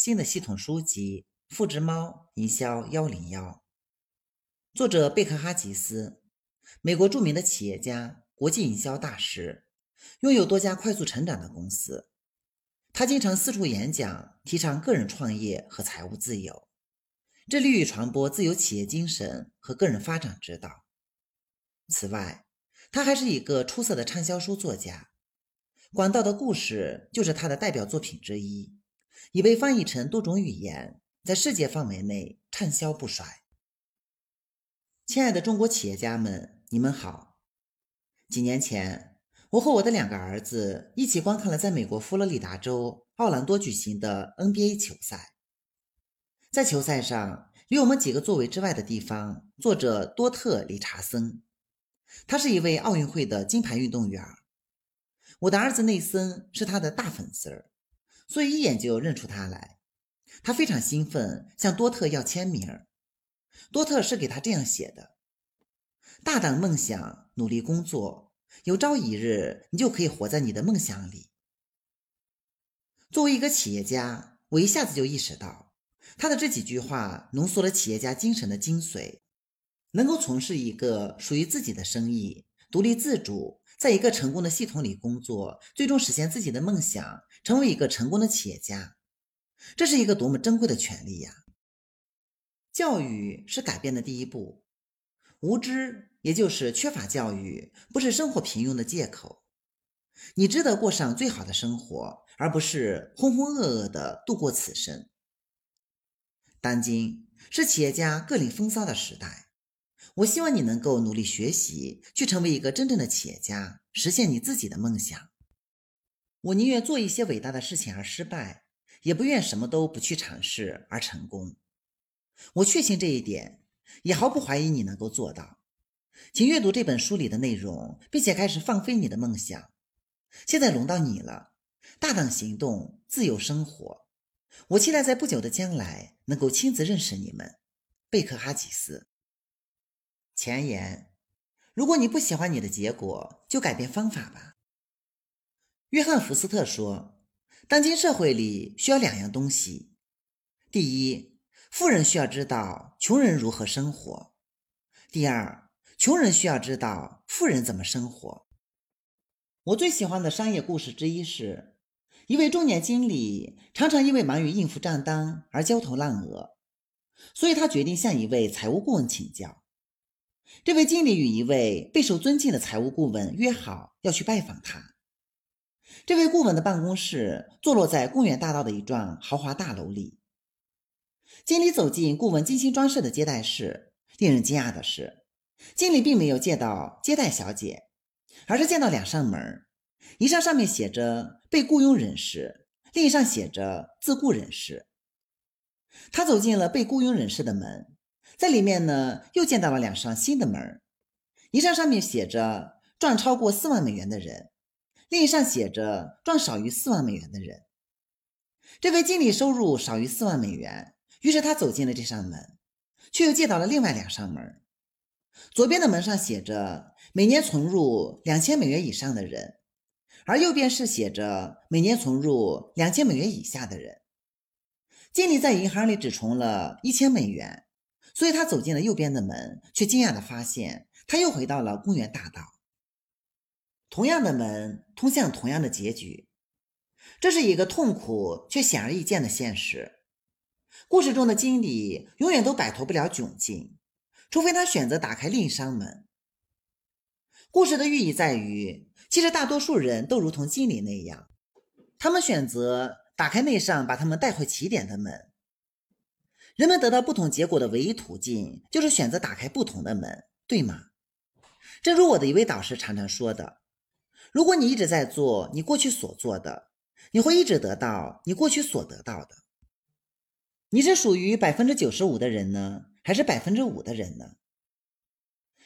[0.00, 3.42] 新的系统书籍《复制猫营销幺零幺》，
[4.72, 6.22] 作者贝克哈吉斯，
[6.80, 9.66] 美国著名的企业家、国际营销大师，
[10.20, 12.08] 拥有多家快速成长的公司。
[12.94, 16.66] 他经常四处演讲，提倡个人创业和财务自由，
[17.46, 20.86] 致力于传播自由企业精神和个人发展之道。
[21.88, 22.46] 此外，
[22.90, 25.10] 他还是一个出色的畅销书作家，
[25.94, 28.79] 《管道的故事》就是他的代表作品之一。
[29.32, 33.24] 已被翻译成多种语言，在世界范围内畅销不衰。
[35.06, 37.38] 亲爱的中国企业家们，你们好！
[38.28, 39.16] 几年前，
[39.50, 45.34] 我和我的两个儿子一起观看了在美国佛罗里达州奥兰多举行的 NBA 球赛。
[46.50, 51.42] 在球赛上，离我们几个座位之外的地方坐着多特·理查森，
[52.26, 54.24] 他是一位奥运会的金牌运动员。
[55.40, 57.69] 我的儿子内森是他的大粉丝儿。
[58.30, 59.80] 所以一眼就认出他来，
[60.44, 62.86] 他非常兴奋，向多特要签名。
[63.72, 65.16] 多特是给他这样写的
[66.22, 71.30] ：“大胆梦想，努力工作，有朝一日你就可以活在你的梦想里。”
[73.10, 75.72] 作为一个企业家，我一下子就意识到，
[76.16, 79.18] 他的这几句话浓缩了企业家精神的精髓：
[79.90, 83.60] 能够从事一个属于自己的生意，独立自主。
[83.78, 87.18] 在一个成功的系统里工作，最终实现自己的梦想，
[87.50, 88.96] 成为一个成功的企业家，
[89.74, 91.34] 这是一个多么珍贵的权利呀！
[92.72, 94.62] 教育是改变的第一步，
[95.40, 99.42] 无知也就是缺乏教育，不是生活平庸的借口。
[100.34, 105.08] 你值得过上最好的生活，而不是浑浑噩噩的度过此生。
[106.60, 109.48] 当今是企业家各领风骚的时代。
[110.14, 115.29] 我希望你能够努力学习，去成为一个真正的企业家，实现你自己的梦想。
[116.42, 118.64] 我宁愿做一些伟大的事情而失败，
[119.02, 121.56] 也不愿什么都不去尝试而成功。
[122.54, 123.62] 我确信这一点，
[124.04, 125.58] 也毫不怀疑你能够做到。
[126.32, 129.70] 请阅读这本书里的内容，并且开始放飞你的梦想。
[130.46, 131.52] 现在轮到你了，
[131.98, 134.06] 大胆行动，自由生活。
[134.68, 137.56] 我期待在不久的将来能够亲自认识你们，
[138.08, 139.08] 贝克哈吉斯。
[140.34, 141.12] 前言：
[141.74, 144.56] 如果你不喜欢你的结果，就改变方法吧。
[145.90, 147.20] 约翰·福斯特说
[147.66, 149.90] ：“当今社会里需要两样东西：
[150.70, 151.36] 第一，
[151.68, 154.32] 富人需要知道穷人如何生活；
[155.10, 155.68] 第二，
[155.98, 158.46] 穷人需要知道富人怎么生活。”
[159.64, 161.74] 我最喜欢的商业故事之一是，
[162.28, 166.56] 一位中年经理常常因为忙于应付账单而焦头烂额，
[167.34, 169.64] 所以他决定向一位财务顾问请教。
[170.62, 174.89] 这位经理与一位备受尊敬的财务顾问约好要去拜访他。
[176.06, 180.18] 这位顾问的办公室坐落在公园大道的一幢豪华大楼里。
[181.44, 185.24] 经理走进顾问精心装饰的接待室，令人惊讶的是，
[185.74, 187.84] 经理并没有见到接待小姐，
[188.46, 189.64] 而是见到两扇门，
[190.18, 194.86] 一扇上面写着“被雇佣人士”，另一扇写着“自雇人士”。
[196.12, 197.86] 他走进了被雇佣人士的门。
[198.36, 200.80] 在里面呢，又见到了两扇新的门，
[201.50, 204.49] 一扇上面写着赚超过四万美元的人，
[205.10, 207.64] 另一扇写着赚少于四万美元的人。
[208.80, 212.56] 这位经理收入少于四万美元，于是他走进了这扇门，
[213.12, 214.62] 却又见到了另外两扇门。
[215.50, 219.56] 左边的门上写着每年存入两千美元以上的人，
[220.24, 224.00] 而右边是写着每年存入两千美元以下的人。
[225.12, 227.64] 经理在银行里只存了一千美元。
[228.12, 232.42] 所以他走进了右边的门，却惊讶地发现，他又回到了公园大道。
[233.90, 236.28] 同样的门通向同样的结局，
[237.20, 239.96] 这是一个痛苦却显而易见的现实。
[240.86, 243.76] 故事中的经理永远都摆脱不了窘境，
[244.30, 246.06] 除非他选择打开另一扇门。
[247.50, 251.28] 故事的寓意在于，其实大多数人都如同经理那样，
[251.98, 255.32] 他们选择打开那扇把他们带回起点的门。
[256.54, 260.90] 人们得到不同结果的唯一途径，就是选择打开不同的门，对吗？
[261.82, 263.59] 正如我的一位导师常常说的
[264.32, 266.68] ：“如果你一直在做你过去所做的，
[267.12, 269.36] 你会一直得到你过去所得到的。”
[270.72, 274.36] 你是属于百分之九十五的人呢，还是百分之五的人呢？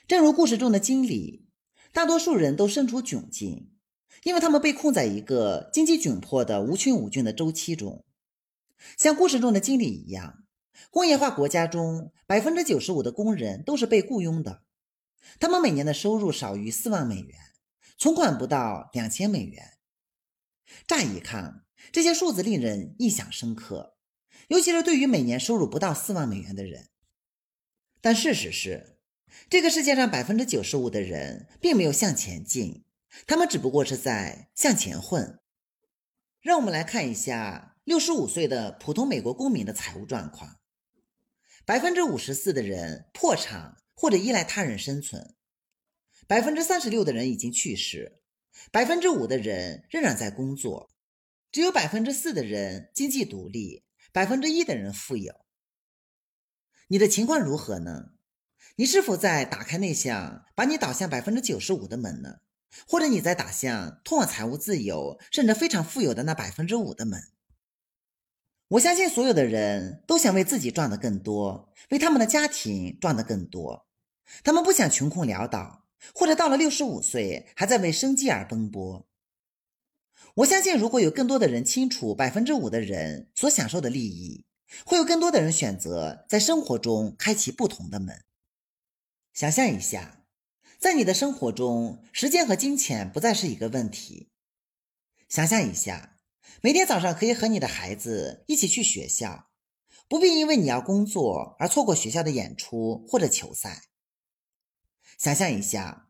[0.08, 1.46] 正如故事中的经理，
[1.92, 3.70] 大多数人都身处窘境，
[4.22, 8.02] 因为他们被困在一个经济窘迫的无穷无尽的周期中，
[8.96, 10.44] 像故事中的经理一样。
[10.90, 14.62] 工业化国家中，百分之九十五的工人都是被雇佣的，
[15.38, 17.38] 他们每年的收入少于四万美元，
[17.96, 19.78] 存款不到两千美元。
[20.86, 23.96] 乍一看，这些数字令人印象深刻，
[24.48, 26.88] 尤其是对于每年收入不到四万美元的人。
[28.00, 28.98] 但事实是，
[29.48, 32.84] 这个世界上百分之九十五的人并没有向前进，
[33.26, 35.40] 他们只不过是在向前混。
[36.40, 40.58] 让我们来看一下六十五岁的普通美国公民的财务状况：
[41.64, 45.34] 百分之五十四的人破产或者依赖他人生存，
[46.26, 48.20] 百分之三十六的人已经去世，
[48.72, 50.90] 百分之五的人仍然在工作，
[51.52, 55.34] 只有百分之四的人经济独立，百分之一的人富有。
[56.88, 58.10] 你的情况如何呢？
[58.76, 62.38] 你是否在打开那扇把你导向百分之九十五的门呢？
[62.88, 67.22] 或者你在打向通往财务自由甚至非常富有的那百分之五的门？
[68.68, 73.86] 我相信所有的人都想为自己赚得更多，为他们的家庭赚得更多。
[74.42, 79.06] 他们不想穷困潦倒，或者到了六十五岁还在为生计而奔波。
[80.34, 84.44] 我相信，如果有更多的人清楚百分之五的人所享受的利益。
[84.84, 88.24] 会有更多的人选择在生活中开启不同的门。
[89.32, 90.24] 想象一下，
[90.80, 94.30] 在你的生活中，时间和金钱不再是一个问题。
[95.28, 96.16] 想象一下，
[96.60, 99.48] 每天早上可以和你的孩子一起去学校，
[100.08, 103.82] 不必因为你要工作而错过学校的演出或者球赛。
[105.18, 106.08] 想象一下，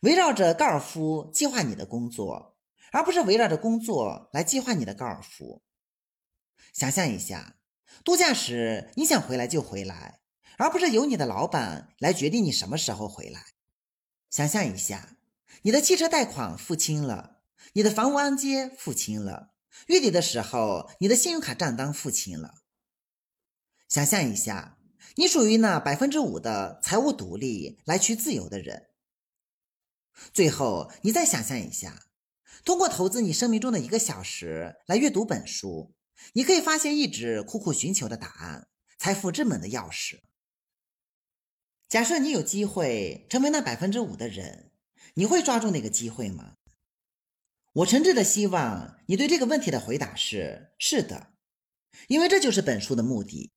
[0.00, 2.56] 围绕着高尔夫计划你的工作，
[2.92, 5.62] 而不是围绕着工作来计划你的高尔夫。
[6.72, 7.54] 想象一下。
[8.04, 10.20] 度假时，你想回来就回来，
[10.58, 13.46] 而不是由你的老板来决定你什么时候回来。
[14.28, 15.16] 想象一下，
[15.62, 17.40] 你的汽车贷款付清了，
[17.72, 19.54] 你的房屋按揭付清了，
[19.86, 22.54] 月底的时候，你的信用卡账单付清了。
[23.88, 24.75] 想象一下，
[25.18, 28.90] 你属于那百分之五的财务独立、来去自由的人。
[30.34, 32.06] 最后，你再想象一下，
[32.64, 35.94] 通过投资你生命中的一个小时来阅读本书。
[36.34, 38.68] 你可以发现一直苦苦寻求的答案，
[38.98, 40.20] 财富之门的钥匙。
[41.88, 44.72] 假设你有机会成为那百分之五的人，
[45.14, 46.56] 你会抓住那个机会吗？
[47.72, 51.32] 我诚挚的希望你对这个问题的回答是是的，
[52.08, 53.52] 因为这就是本书的目的。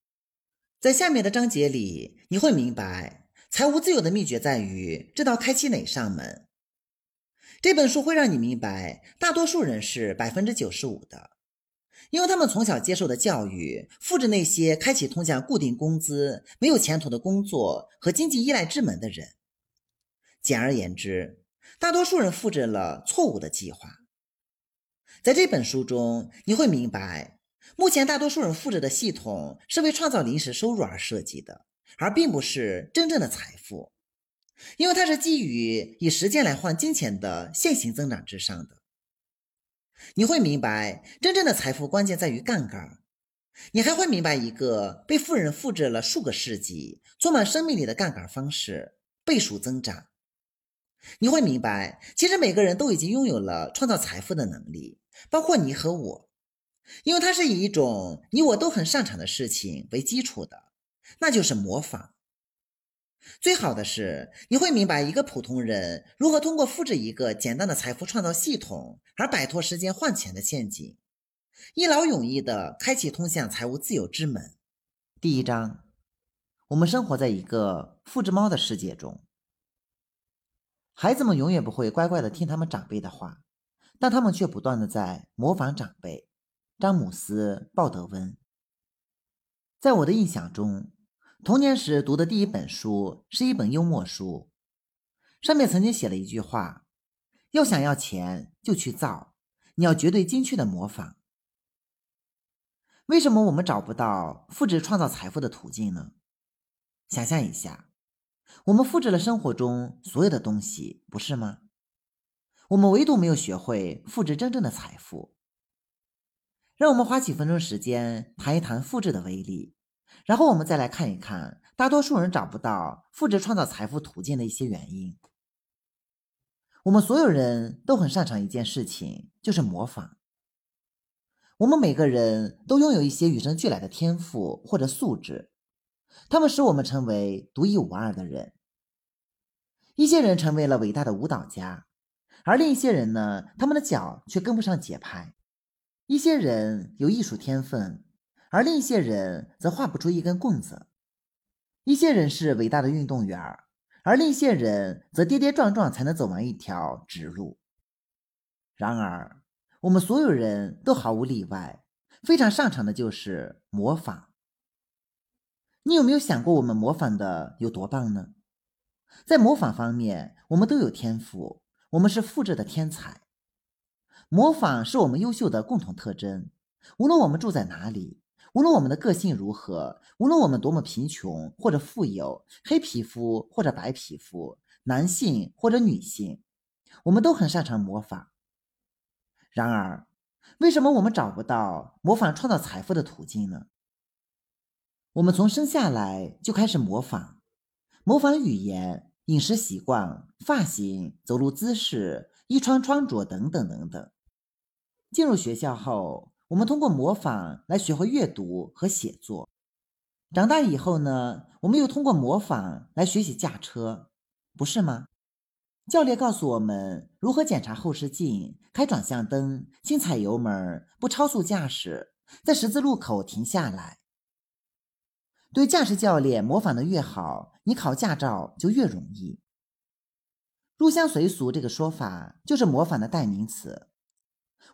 [0.80, 6.48] 在下面的章节里，你会明白财务自由的秘诀在于知道开启哪扇门。
[7.62, 11.32] 这本书会让你明白，大多数人是百分之九十五的。
[12.12, 19.34] 因为他们从小接受的教育，复制那些开启通向固定工资、没有前途的工作和经济依赖之门的人。
[20.42, 21.44] 简而言之，
[21.78, 23.90] 大多数人复制了错误的计划。
[25.22, 27.39] 在这本书中，你会明白，
[27.76, 31.66] 目前大多数人复制的系统是为创造临时收入而设计的，
[31.98, 33.92] 而并不是真正的财富，
[34.78, 38.78] 因为它是基于以时间来换金钱的线性增长之上的。
[40.16, 43.00] 你会明白，真正的财富关键在于杠杆。
[43.74, 48.94] 你还会明白一个被富人复制了数个世纪、充满生命力的杠杆方式——
[49.26, 50.06] 倍数增长。
[51.20, 54.98] 你会明白，其实每个人都已经拥有了创造财富的能力，
[55.30, 56.29] 包括你和我，
[57.04, 60.64] 因为它是以一种你我都很擅长的事情为基础的，
[61.20, 62.14] 那就是模仿。
[63.42, 70.98] 最好的是，你会明白一个普通人如何通过复制一个简单的财富创造系统而摆脱时间换钱的陷阱，
[71.74, 74.56] 一劳永逸地开启通向财务自由之门。
[75.20, 75.84] 第一章，
[76.70, 79.22] 我们生活在一个复制猫的世界中，
[80.94, 83.42] 孩子们永远不会乖乖地听他们长辈的话，
[84.00, 86.29] 但他们却不断地在模仿长辈。
[86.80, 88.38] 詹姆斯·鲍德温，
[89.82, 90.94] 在我的印象中。
[91.44, 94.50] 童年时读的第一本书是一本幽默书，
[95.42, 96.86] 上面曾经写了一句话
[97.52, 99.36] ：“要想要钱，就去造，
[99.76, 101.18] 你要绝对精确的模仿。”
[103.08, 106.14] 为什么我们找不到复制创造财富的途径呢？
[107.10, 107.90] 想象一下，
[108.68, 111.60] 我们复制了生活中所有的东西，不是吗？
[112.70, 115.36] 我们唯独没有学会复制真正的财富。
[116.80, 119.76] 让我们花几分钟时间谈一谈复制的威力。
[120.24, 125.18] 然后我们再来看一看，大多数人找不到复制创造财富途径的一些原因。
[126.86, 130.16] 我们所有人都很擅长一件事情，就是模仿。
[131.58, 135.52] 我们每个人都拥有一些与生俱来的天赋或者素质，
[136.30, 138.54] 他们使我们成为独一无二的人。
[139.96, 141.88] 一些人成为了伟大的舞蹈家，
[142.46, 145.36] 而另一些人呢，他们的脚却跟不上节拍。
[146.10, 148.04] 一些人有艺术天分。
[148.50, 150.88] 而另一些人则画不出一根棍子，
[151.84, 153.40] 一些人是伟大的运动员，
[154.04, 157.60] 而另一些人则跌跌撞撞才能走完一条直路。
[158.74, 159.44] 然而，
[159.82, 161.84] 我们所有人都毫无例外，
[162.24, 164.30] 非常擅长的就是模仿。
[165.84, 168.30] 你有没有想过，我们模仿的有多棒呢？
[169.28, 171.62] 在模仿方面，我们都有天赋，
[171.92, 173.22] 我们是复制的天才。
[174.30, 176.52] 模仿是我们优秀的共同特征。
[176.98, 178.22] 无论我们住在哪里，
[178.54, 186.44] 无论我们的个性如何，无论我们多么贫穷或者富有，黑皮肤或者白皮肤，男性或者女性，
[187.06, 188.30] 我们都很擅长模仿。
[189.52, 190.08] 然而，
[190.60, 193.66] 为什么我们找不到模仿创造财富的途径呢？
[195.14, 197.40] 我们从生下来就开始模仿，
[198.04, 204.12] 模仿语言、饮食习惯、发型、走路姿势、衣穿穿着等等等等。
[205.12, 209.50] 进入学校后，我们通过模仿来学会阅读和写作。
[210.32, 214.12] 长大以后呢，我们又通过模仿来学习驾车，
[214.56, 215.08] 不是吗？
[215.88, 222.14] 教练告诉我们如何检查后视镜、开转向灯、轻踩油门、不超速驾驶、
[222.44, 223.98] 在十字路口停下来。
[225.52, 229.40] 对驾驶教练模仿的越好，你考驾照就越容易。
[230.78, 233.88] 入乡随俗这个说法就是模仿的代名词。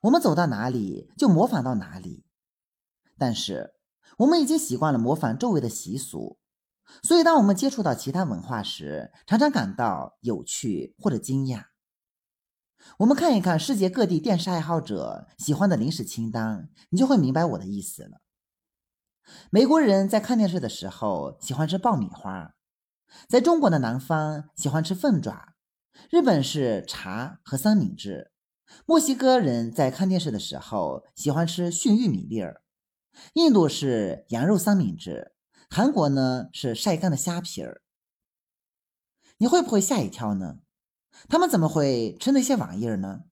[0.05, 2.25] 我们走到哪里就模仿到哪里，
[3.17, 3.73] 但是
[4.19, 6.37] 我们已经习惯了模仿周围的习俗，
[7.01, 11.65] 所以当我们接触到其他文化时，常常感到有趣或者惊讶。
[12.99, 18.21] 我们看一看世界各地电视爱好者喜欢的零食清单，你就会明白我的意思了。
[19.49, 22.53] 美国人在看电视的时候喜欢吃爆米花，
[23.27, 25.55] 在中国的南方喜欢吃凤爪，
[26.11, 28.33] 日本是茶和三明治。
[28.85, 32.61] 墨西哥人在看电视的时候喜欢吃熏玉米粒儿，
[33.33, 35.33] 印度是羊肉三明治，
[35.69, 37.81] 韩国呢是晒干的虾皮儿。
[39.37, 40.59] 你会不会吓一跳呢？
[41.29, 43.25] 他们怎么会吃那些玩意儿呢？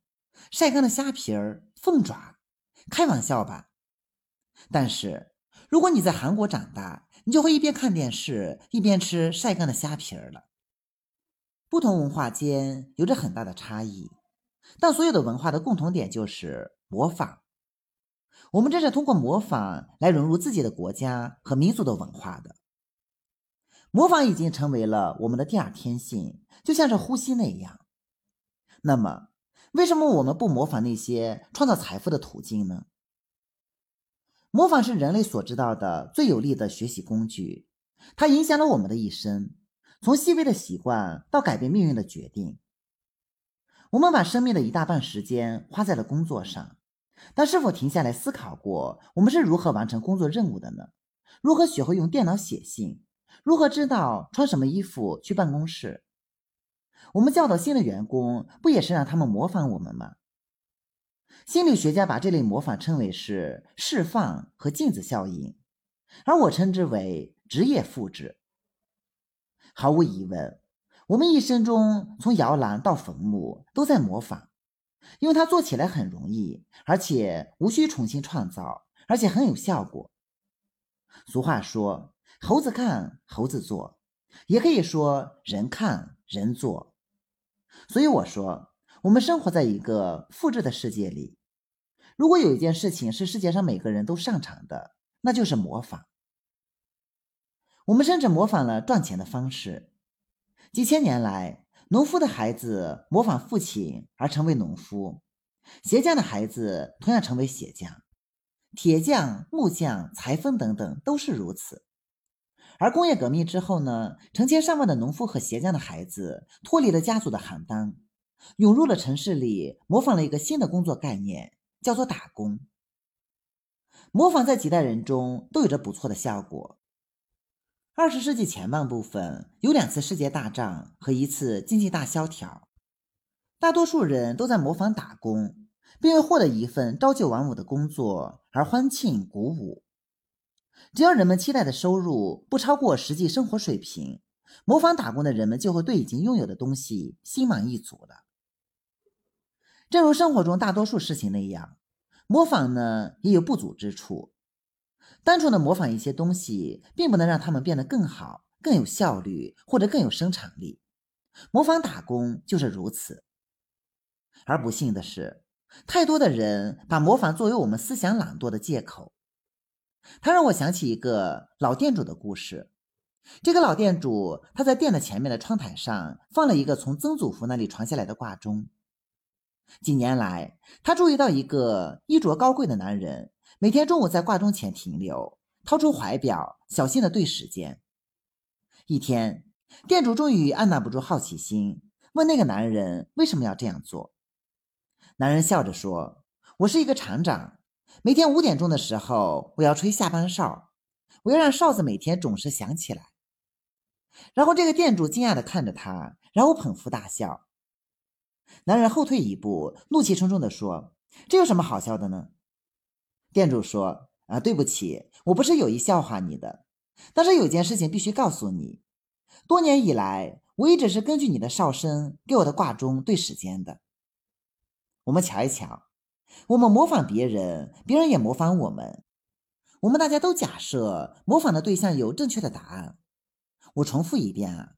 [0.52, 2.38] 晒干的虾皮儿、凤爪，
[2.90, 3.70] 开玩笑吧？
[4.72, 5.32] 但是
[5.70, 10.46] 如果你在韩国长大，你就会一边看电视一边吃晒干的虾皮儿了。
[11.70, 14.12] 不同文化间有着很大的差异。
[14.80, 17.40] 但所有的文化的共同点就是模仿。
[18.52, 22.56] 我们正是通过模仿来融入自己的国家和民族的文化的。
[23.92, 27.80] 模仿已经成为了我们的第二天性，就像是呼吸那样。
[28.82, 29.30] 那么，
[29.74, 32.86] 为什么我们不模仿那些创造财富的途径呢？
[34.52, 37.68] 模仿是人类所知道的最有力的学习工具，
[38.16, 39.52] 它影响了我们的一生，
[40.02, 42.60] 从细微的习惯到改变命运的决定。
[43.94, 46.78] 我们把生命的一大半时间花在了工作上，
[47.36, 50.88] 但是否停下来思考过我们是如何完成工作任务的呢？
[51.44, 53.04] 如何学会用电脑写信？
[53.44, 56.04] 如何知道穿什么衣服去办公室？
[57.14, 60.16] 我们教导新的员工，不也是让他们模仿我们吗？
[61.46, 65.56] 心理学家把这类模仿称为是释放和镜子效应，
[66.26, 68.40] 而我称之为职业复制。
[69.76, 70.63] 毫无疑问。
[71.08, 74.44] 我们一生中，从摇篮到坟墓，都在模仿，
[75.20, 80.10] 因为它做起来很容易，而且无需重新创造，而且很有效果。
[81.28, 84.00] 俗话说：“猴子看，猴子做”，
[84.48, 86.94] 也可以说“人看，人做”。
[87.90, 91.38] 所以我说，我们生活在一个复制的世界里。
[92.16, 96.06] 如果有一件事情是世界上每个人都擅长的，那就是模仿。
[97.86, 99.93] 我们甚至模仿了赚钱的方式。
[100.74, 105.22] 几千年来，农夫的孩子模仿父亲而成为农夫，
[105.84, 108.02] 鞋匠的孩子同样成为鞋匠，
[108.76, 111.86] 铁匠、木匠、裁缝等等都是如此。
[112.80, 117.94] 而工业革命之后呢，成千上万的农夫和鞋匠的孩子脱离了家族的行当，
[118.58, 122.60] 涌入了城市里，模仿了一个新的工作概念，叫做打工。
[124.12, 126.80] 模仿在几代人中都有着不错的效果。
[127.96, 132.68] 二十世纪前半部分有两次世界大战和一次经济大萧条，
[133.60, 135.56] 大多数人都在模仿打工，
[136.02, 139.84] 并为获得一份朝九晚五的工作而欢庆鼓舞。
[140.96, 144.22] 只要人们期待的收入不超过实际生活水平，
[144.66, 148.24] 模仿打工的人们就会对已经拥有的东西心满意足了。
[149.92, 151.78] 正如生活中大多数事情那样，
[152.26, 154.33] 模仿呢也有不足之处。
[155.24, 160.80] 单纯的模仿一些东西，并不能让他们变得更好、更有效率或者更有生产力。
[161.52, 163.24] 模仿打工就是如此。
[164.46, 165.44] 而不幸的是，
[165.88, 169.14] 太多的人把模仿作为我们思想懒惰的借口。
[170.22, 172.70] 他让我想起一个老店主的故事。
[173.42, 178.68] 这个老店主他在店的前面的窗台上放了一个从曾祖父那里传下来的挂钟。
[179.82, 183.32] 几年来，他注意到一个衣着高贵的男人。
[183.64, 187.80] 每天中午在挂钟前停留，掏出怀表，小心的对时间。
[188.88, 189.46] 一天，
[189.88, 194.14] 店主终于按捺不住好奇心，问那个男人为什么要这样做。
[195.16, 196.26] 男人笑着说
[196.60, 197.60] ：“我是一个厂长，
[198.02, 200.72] 每天五点钟的时候，我要吹下班哨，
[201.24, 203.12] 我要让哨子每天准时响起来。”
[204.36, 207.46] 然后这个店主惊讶的看着他，然后捧腹大笑。
[208.66, 210.94] 男人后退一步，怒气冲冲的说
[211.30, 212.28] ：“这有什么好笑的呢？”
[213.34, 216.66] 店主说：“啊，对不起，我不是有意笑话你的，
[217.14, 218.80] 但是有件事情必须告诉你。
[219.48, 223.80] 多年以来，我一直是根据你的哨声给我的挂钟对时间的。
[225.06, 225.88] 我们瞧一瞧，
[226.50, 229.04] 我们模仿别人，别人也模仿我们。
[229.82, 232.98] 我们大家都假设模仿的对象有正确的答案。
[233.76, 234.76] 我重复一遍啊，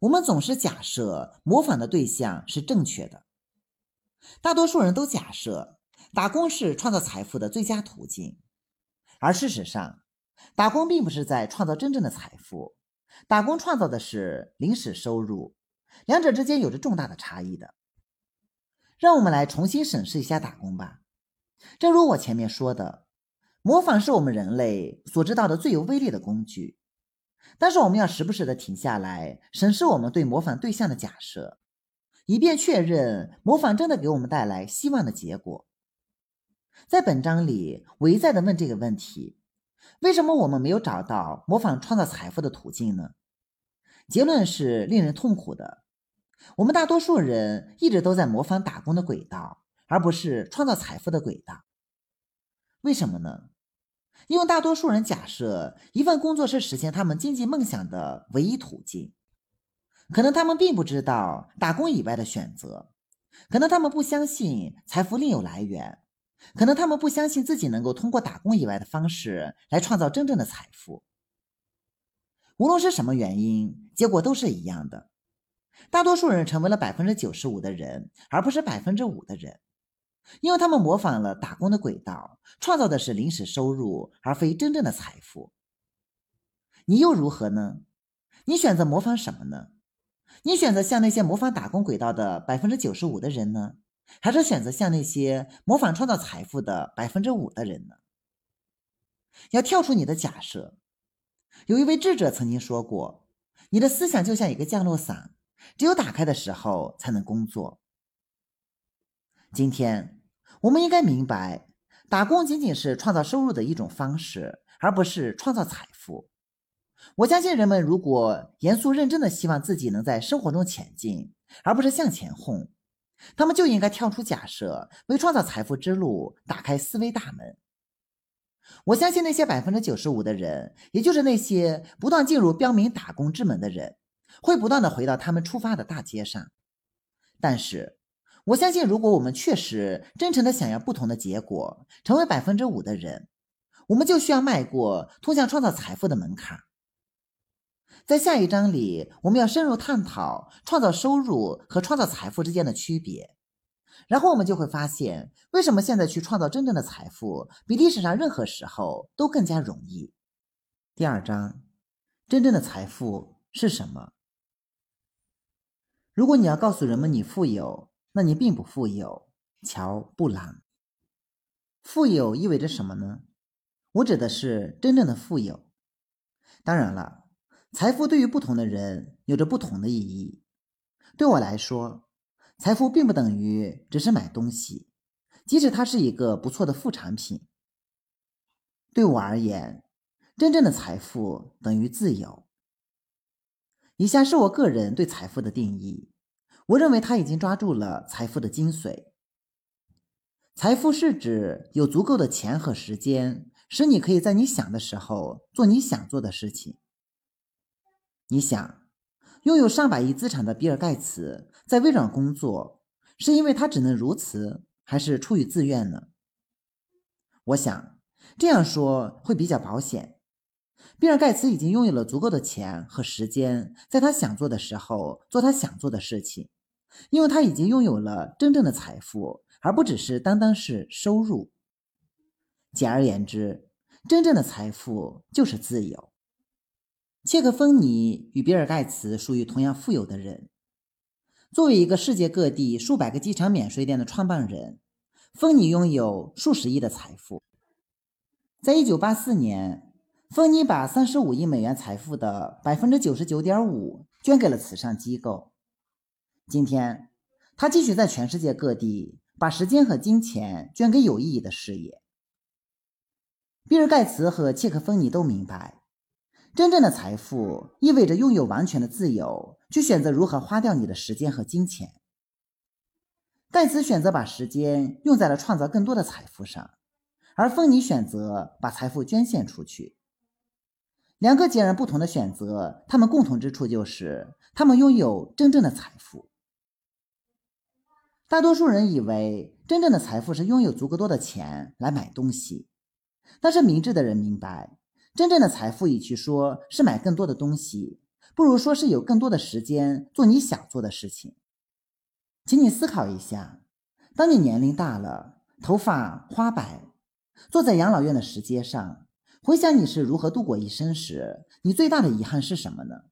[0.00, 3.26] 我们总是假设模仿的对象是正确的。
[4.40, 5.78] 大多数人都假设。”
[6.14, 8.38] 打工是创造财富的最佳途径，
[9.18, 10.00] 而事实上，
[10.54, 12.76] 打工并不是在创造真正的财富，
[13.26, 15.54] 打工创造的是临时收入，
[16.04, 17.72] 两者之间有着重大的差异的。
[18.98, 21.00] 让我们来重新审视一下打工吧。
[21.78, 23.06] 正如我前面说的，
[23.62, 26.76] 模仿是我们人类所知道的最有威力的工具，
[27.56, 31.58] 但是我们要时不时的停下来审视我们对模仿对象的假设，
[32.26, 35.66] 以便确认模仿真的给我们带来希望的结果。
[36.88, 39.38] 在本章里，我一再的问这个问题：
[40.00, 43.10] 为什么我们没有找到模仿创造财富的途径呢？
[44.08, 45.84] 结论是令人痛苦的。
[46.56, 51.62] 我们大多数人一直都在模仿打工的轨道，而不是创造财富的轨道。
[52.80, 53.44] 为什么呢？
[54.26, 59.12] 因为大多数人假设一份工作是实现他们经济梦想的唯一途径，
[60.12, 62.90] 可能他们并不知道打工以外的选择，
[63.48, 66.01] 可能他们不相信财富另有来源。
[66.54, 71.02] 可能他们不相信自己能够通过打工以外的方式来创造真正的财富。
[72.56, 75.08] 无论是什么原因，结果都是一样的。
[75.90, 79.58] 大多数人成为了百分之九十五的人，而不是百分之五的人，
[80.40, 85.52] 因为他们模仿了打工的轨道，创造的是临时收入，而非真正的财富。
[86.84, 87.78] 你又如何呢？
[88.44, 89.68] 你选择模仿什么呢？
[90.42, 93.74] 你选择像那些模仿打工轨道的百分之九十五的人呢？
[94.20, 97.96] 还是选择像那些模仿创造财富的百分之五的人呢？
[99.50, 100.76] 要跳出你的假设。
[101.66, 103.26] 有一位智者曾经说过
[103.70, 105.34] ：“你的思想就像一个降落伞，
[105.76, 107.80] 只有打开的时候才能工作。”
[109.52, 110.20] 今天
[110.62, 111.68] 我们应该明白，
[112.08, 116.30] 打工仅仅是创造收入的一种方式，而不是创造财富。
[117.16, 122.70] 我相信人们如果严肃认真的希望自己能在生活中前进，而不是向前轰。
[123.36, 127.56] 他们就应该跳出假设，为创造财富之路打开思维大门。
[128.84, 133.96] 我相信那些百分之九十五的人，也就是那些不断进入标明打工之门的人，
[134.40, 136.46] 会不断的回到他们出发的大街上。
[137.40, 137.98] 但是，
[138.44, 143.28] 我相信，如果我们确实真诚的想要不同的结果，成为百分之五的人，
[143.88, 146.58] 我们就需要迈过通向创造财富的门槛。
[148.04, 153.34] 在下一章里，我们要深入探讨创造收入和创造财富之间的区别，
[154.08, 160.12] 然后我们就会发现，为什么现在去创造真正的财富，比历史上任何时候都更加容易。
[160.96, 161.62] 第二章，
[162.26, 164.12] 真正的财富是什么？
[166.12, 169.28] 如果你要告诉人们你富有，那你并不富有。
[169.62, 170.60] 乔布朗。
[171.84, 173.20] 富有意味着什么呢？
[173.92, 175.68] 我指的是真正的富有。
[176.64, 177.21] 当然了。
[177.72, 180.42] 财富对于不同的人有着不同的意义。
[181.16, 182.08] 对我来说，
[182.58, 184.88] 财富并不等于只是买东西，
[185.46, 187.46] 即使它是一个不错的副产品。
[188.92, 189.82] 对我而言，
[190.36, 192.46] 真正的财富等于自由。
[193.96, 196.10] 以下是我个人对财富的定义。
[196.66, 199.06] 我认为他已经抓住了财富的精髓。
[200.54, 206.78] 财富是指有足够的钱和时间，使你可以在你想的时候做你想做的事情。
[208.32, 208.78] 你想，
[209.42, 212.82] 拥有上百亿资产的比尔·盖茨在微软工作，
[213.18, 216.04] 是因为他只能如此，还是出于自愿呢？
[217.44, 217.98] 我想
[218.38, 220.16] 这样说会比较保险。
[220.98, 226.48] 比尔·盖茨已经拥有了足够的钱和时间，在他想做的时候做他想做的事情，
[227.10, 231.50] 因为他已经拥有了真正的财富，而不只是单单是收入。
[232.72, 233.68] 简而言之，
[234.08, 236.11] 真正的财富就是自由。
[237.24, 240.48] 切克芬尼与比尔·盖茨属于同样富有的人。
[241.52, 244.80] 作为一个世界各地数百个机场免税店的创办人，
[245.32, 247.40] 芬尼拥有数十亿的财富。
[248.60, 249.92] 在一九八四年，
[250.30, 255.52] 芬尼把三十五亿美元财富的百分之九十九点五捐给了慈善机构。
[256.48, 257.08] 今天，
[257.56, 262.00] 他继续在全世界各地把时间和金钱捐给有意义的事业。
[263.68, 265.81] 比尔·盖茨和切克·芬尼都明白，
[266.54, 271.92] 真正的财富意味着拥有完全的自由，去选择如何花掉你的时间和金钱。
[273.50, 276.70] 盖茨选择把时间用在了创造更多的财富上。
[277.34, 279.96] 而芬妮选择把财富捐献出去。
[281.18, 286.28] 两个截然不同的选择，他们共同之处就是他们拥有真正的财富。
[288.28, 292.68] 大多数人以为真正的财富是拥有足够多的钱来买东西，
[293.40, 294.78] 但是明智的人明白，
[295.14, 298.00] 真正的财富与其说是买更多的东西，
[298.34, 301.34] 不如说是有更多的时间做你想做的事情。
[302.46, 303.60] 请你思考一下，
[304.16, 306.84] 当你年龄大了，头发花白。
[307.50, 309.06] 坐在养老院的石阶上，
[309.42, 313.02] 回想你是如何度过一生时，你最大的遗憾是什么呢？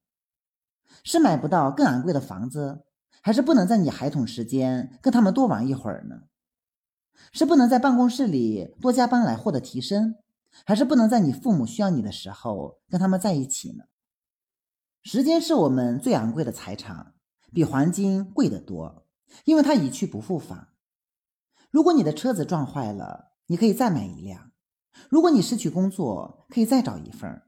[1.04, 2.84] 是买不到更昂贵的房子，
[3.20, 6.22] 还是不能在你孩童时间跟他们多玩一会儿呢？
[7.32, 10.14] 是不能在办公室里多加班来获得提升，
[10.64, 13.84] 还是不能在你父母需要你的时候跟他们在一起呢？
[15.02, 17.14] 时间是我们最昂贵的财产，
[17.52, 19.06] 比黄金贵得多，
[19.44, 20.68] 因为它一去不复返。
[21.70, 24.52] 如果你的车子撞坏了，你可以再买一辆。
[25.08, 27.42] 如果你失去工作，可以再找一份。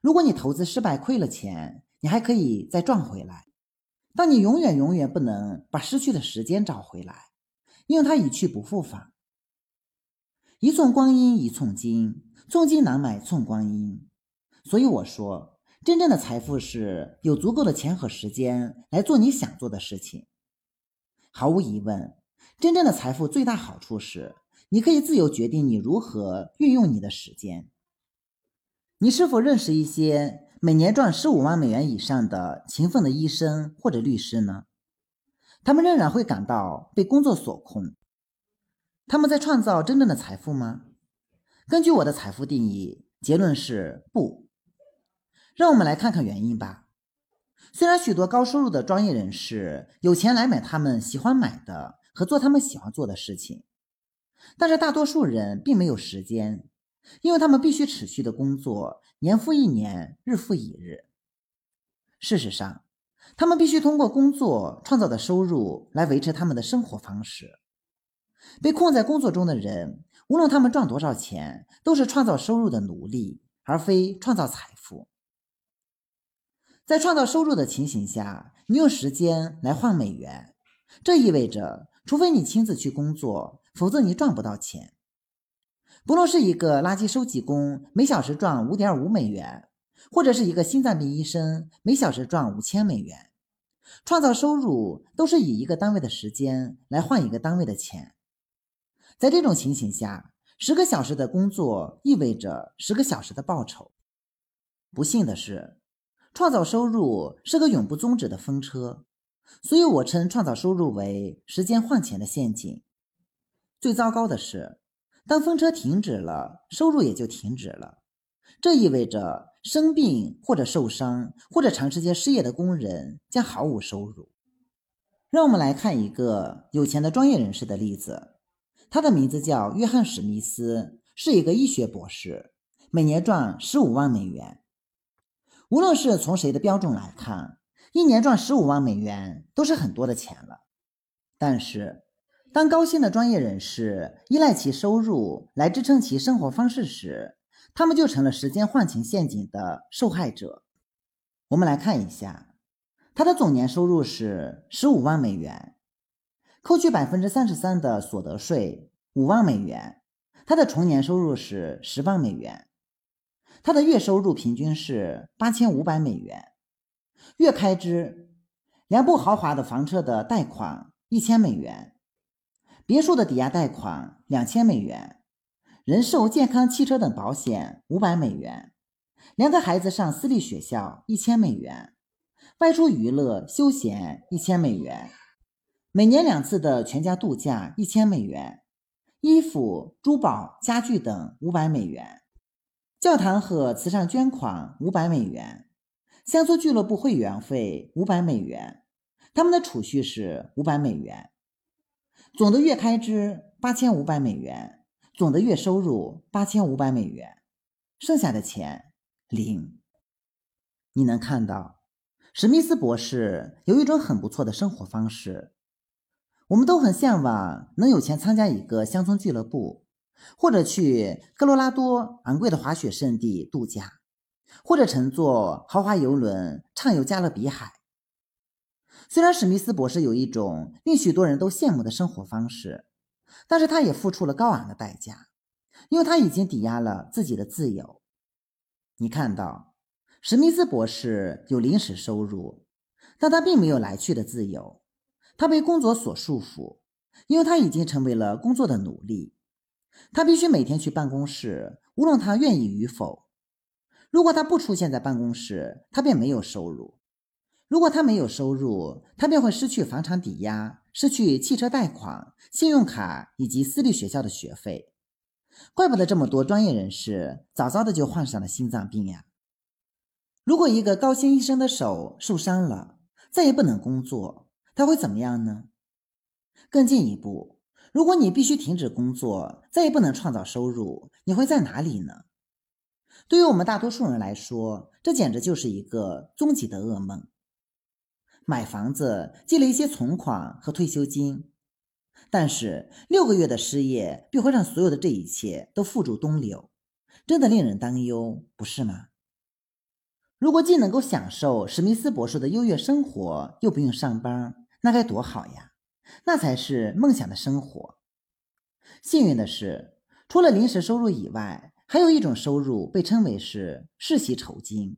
[0.00, 3.46] 如果你投资失败亏了钱，你还可以再赚回来。
[4.14, 7.30] 但你永远永远不能把失去的时间找回来，
[7.86, 9.12] 因为它一去不复返。
[10.58, 14.08] 一寸光阴一寸金，寸金难买寸光阴。
[14.64, 20.26] 所以我说，真正的财富是有足够的钱和时间来做你想做的事情。
[21.30, 22.14] 毫无疑问，
[22.58, 24.34] 真正的财富最大好处是。
[24.68, 27.68] 你可以自由决定你如何运用你的时间。
[28.98, 34.64] 你是否认识一些每年赚十五万美元以上的勤奋的医生或者律师呢？
[35.62, 37.94] 他们仍然会感到被工作所控。
[39.06, 40.82] 他们在创造真正的财富吗？
[41.68, 44.46] 根据我的财富定义，结论是不。
[45.56, 46.86] 让我们来看看原因吧。
[47.72, 53.64] 虽然许多高收入的专业人士有钱来买他们喜欢买的和做他们喜欢做的事情。
[54.56, 56.62] 但是大多数人并没有时间，
[57.20, 61.06] 因为他们必须持续的工作，年复一年，日复一日。
[62.20, 62.84] 事实上，
[63.36, 67.58] 他们必须通过工作创造的收入来维持他们的生活方式。
[68.62, 75.08] 被困在工作中的人，无论他们赚多少钱，都是创造收入的奴隶，而非创造财富。
[76.84, 80.54] 在创造收入的情形下，你用时间来换美元，
[81.04, 83.62] 这意味着，除非你亲自去工作。
[83.76, 84.94] 否则你赚不到钱。
[86.06, 89.68] 不论是一个垃圾收集工，每小时赚五点五美元，
[90.10, 93.30] 或者是一个心脏病医生，每小时赚五千美元，
[94.06, 98.14] 创造收入都是以一个单位的时间来换一个单位的钱。
[99.18, 103.92] 在这种情形下，十个小时的工作意味着十个小时的报酬。
[104.92, 105.78] 不幸的是，
[106.34, 109.06] 创造收入是个永不终止的风车，
[109.62, 112.82] 所以我称创造收入为时间换钱的陷阱。
[113.80, 114.78] 最糟糕的是，
[115.26, 117.98] 当风车停止了，收入也就停止了。
[118.60, 124.28] 这意味着生病或者受伤或者长时间失业的工人将毫无收入。
[125.30, 128.35] 让我们来看一个有钱的专业人士的例子，
[128.90, 132.52] 他的名字叫约翰·史密斯，是一个医学博士，
[132.90, 134.60] 每年赚十五万美元。
[135.68, 137.58] 无论是从谁的标准来看，
[137.92, 140.60] 一年赚十五万美元都是很多的钱了。
[141.38, 142.04] 但是，
[142.52, 147.36] 当高薪的专业人士依赖其收入来支撑其生活方式时，
[147.74, 150.62] 他们就成了时间换钱陷阱的受害者。
[151.48, 152.54] 我们来看一下，
[153.14, 155.75] 他的总年收入是十五万美元，
[156.66, 160.00] 扣去百分之三十三的所得税，五万美元，
[160.44, 162.66] 他的纯年收入是十万美元，
[163.62, 166.46] 他的月收入平均是八千五百美元，
[167.36, 168.32] 月开支
[168.88, 171.94] 两部豪华的房车的贷款一千美元。
[172.84, 175.20] 别墅的抵押贷款两千美元，
[175.84, 178.72] 人寿、健康、汽车等保险五百美元，
[179.36, 181.94] 两个孩子上私立学校一千美元，
[182.58, 185.12] 外出娱乐休闲一千美元，
[185.96, 188.60] 每年两次的全家度假一千美元，
[189.22, 192.20] 衣服、珠宝、家具等五百美元，
[193.00, 195.70] 教堂和慈善捐款五百美元，
[196.26, 198.82] 乡村俱乐部会员费五百美元，
[199.32, 201.30] 他们的储蓄是五百美元。
[202.34, 207.38] 总的月开支八千五百美元，总的月收入八千五百美元，
[207.98, 208.92] 剩下的钱
[209.30, 209.80] 零。
[210.92, 211.80] 你能看到，
[212.34, 215.54] 史密斯博士有一种很不错的生活方式。
[216.48, 219.84] 我们都很向往能有钱参加一个乡村俱乐部，
[220.38, 223.94] 或者去科罗拉多昂贵的滑雪胜地度假，
[224.62, 227.72] 或者乘坐豪华游轮畅游加勒比海。
[229.08, 232.84] 虽然史密斯博士有一种令许多人都羡慕的生活方式，
[233.48, 235.26] 但是他也付出了高昂的代价，
[235.88, 238.00] 因为他已经抵押了自己的自由。
[238.98, 239.74] 你看到，
[240.22, 242.64] 史密斯博士有临时收入，
[243.18, 244.80] 但他并没有来去的自由。
[245.36, 246.78] 他被工作所束缚，
[247.26, 249.34] 因为他已经成为了工作的奴隶。
[250.12, 253.24] 他必须每天去办公室，无论他愿意与否。
[254.10, 256.98] 如果他不出现在办公室，他便没有收入。
[257.68, 264.92] 如果他没有收入，他便会失去房产抵押，失去汽车贷款、信用卡以及私立学校的学费。
[265.74, 269.24] 怪不得这么多专业人士早早的就患上了心脏病呀！
[270.44, 272.98] 如果一个高薪医生的手受伤了，
[273.30, 274.45] 再也不能工作。
[274.76, 275.64] 他会怎么样呢？
[276.70, 277.58] 更进一步，
[277.92, 282.26] 如果你必须停止工作，再也不能创造收入，你会在哪里呢？
[283.26, 287.26] 对于我们大多数人来说，这简直就是一个终极的噩梦。
[288.44, 291.50] 买房子，积累一些存款和退休金，
[292.28, 296.70] 但是六个月的失业便会让所有的这一切都付诸东流，
[297.26, 299.06] 真的令人担忧，不是吗？
[300.38, 305.72] 如果既能够享受史密斯博士的优越生活，又不用上班，那该多好呀！
[306.26, 307.98] 那才是梦想的生活。
[309.02, 314.96] 幸运的是，除了临时收入以外，还有一种收入被称为是世袭酬金。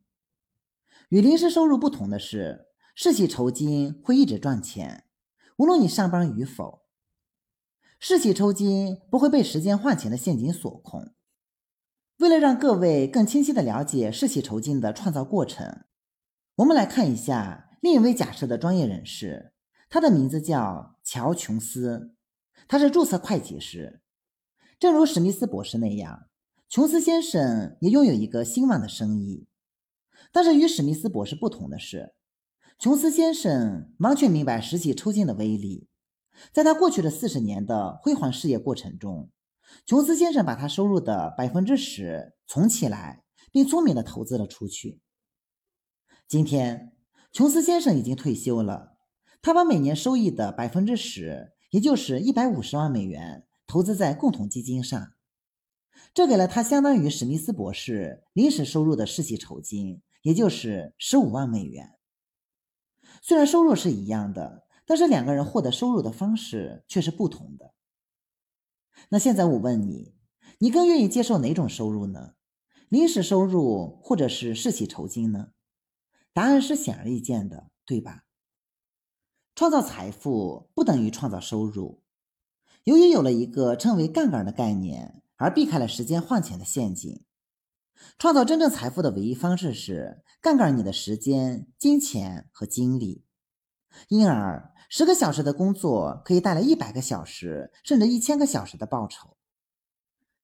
[1.09, 5.05] 与临时收入不同的是，世袭酬金会一直赚钱，
[5.57, 6.83] 无论你上班与否。
[7.99, 11.15] 世袭酬金不会被时间换钱的陷阱所控。
[12.19, 15.87] 为了让各位更清晰地了解世袭酬金的创造过程，
[16.57, 19.55] 我们来看一下另一位假设的专业人士。
[19.91, 22.15] 他的名字叫乔·琼斯，
[22.67, 24.03] 他是注册会计师。
[24.79, 26.29] 正如史密斯博士那样，
[26.69, 29.47] 琼斯先生也拥有一个兴旺的生意。
[30.31, 32.13] 但是与史密斯博士不同的是，
[32.79, 35.89] 琼斯先生完全明白实习抽筋的威力。
[36.53, 39.31] 在他过去的四十年的辉煌事业过程中，
[39.87, 45.01] 琼斯先生把他收入的百分之十存起来，并聪明地投资了出去。
[46.29, 46.93] 今天，
[47.33, 48.98] 琼斯先生已经退休了。
[49.41, 55.13] 他把每年收益的百分之十，也就是一百五十万美元，投资在共同基金上，
[56.13, 61.95] 这给了他相当于史密斯博士临时收入的世袭酬金，也就是十五万美元。
[63.23, 67.75] 虽然收入是一样的，但是两个人获得收入的方式却是不同的。
[69.11, 70.15] 那现在我问你，
[70.59, 72.35] 你更愿意接受哪种收入呢？
[72.89, 75.53] 临时收入或者是世袭酬金呢？
[76.33, 78.25] 答案是显而易见的，对吧？
[79.59, 82.01] 创造财富不等于创造收入。
[82.85, 87.25] 由于有了一个称为杠杆的概念，而避开了时间换钱的陷阱。
[88.21, 93.25] 创造真正财富的唯一方式是杠杆你的时间、金钱和精力。
[94.07, 99.37] 因而，十个小时的工作可以带来一百个小时甚至一千个小时的报酬。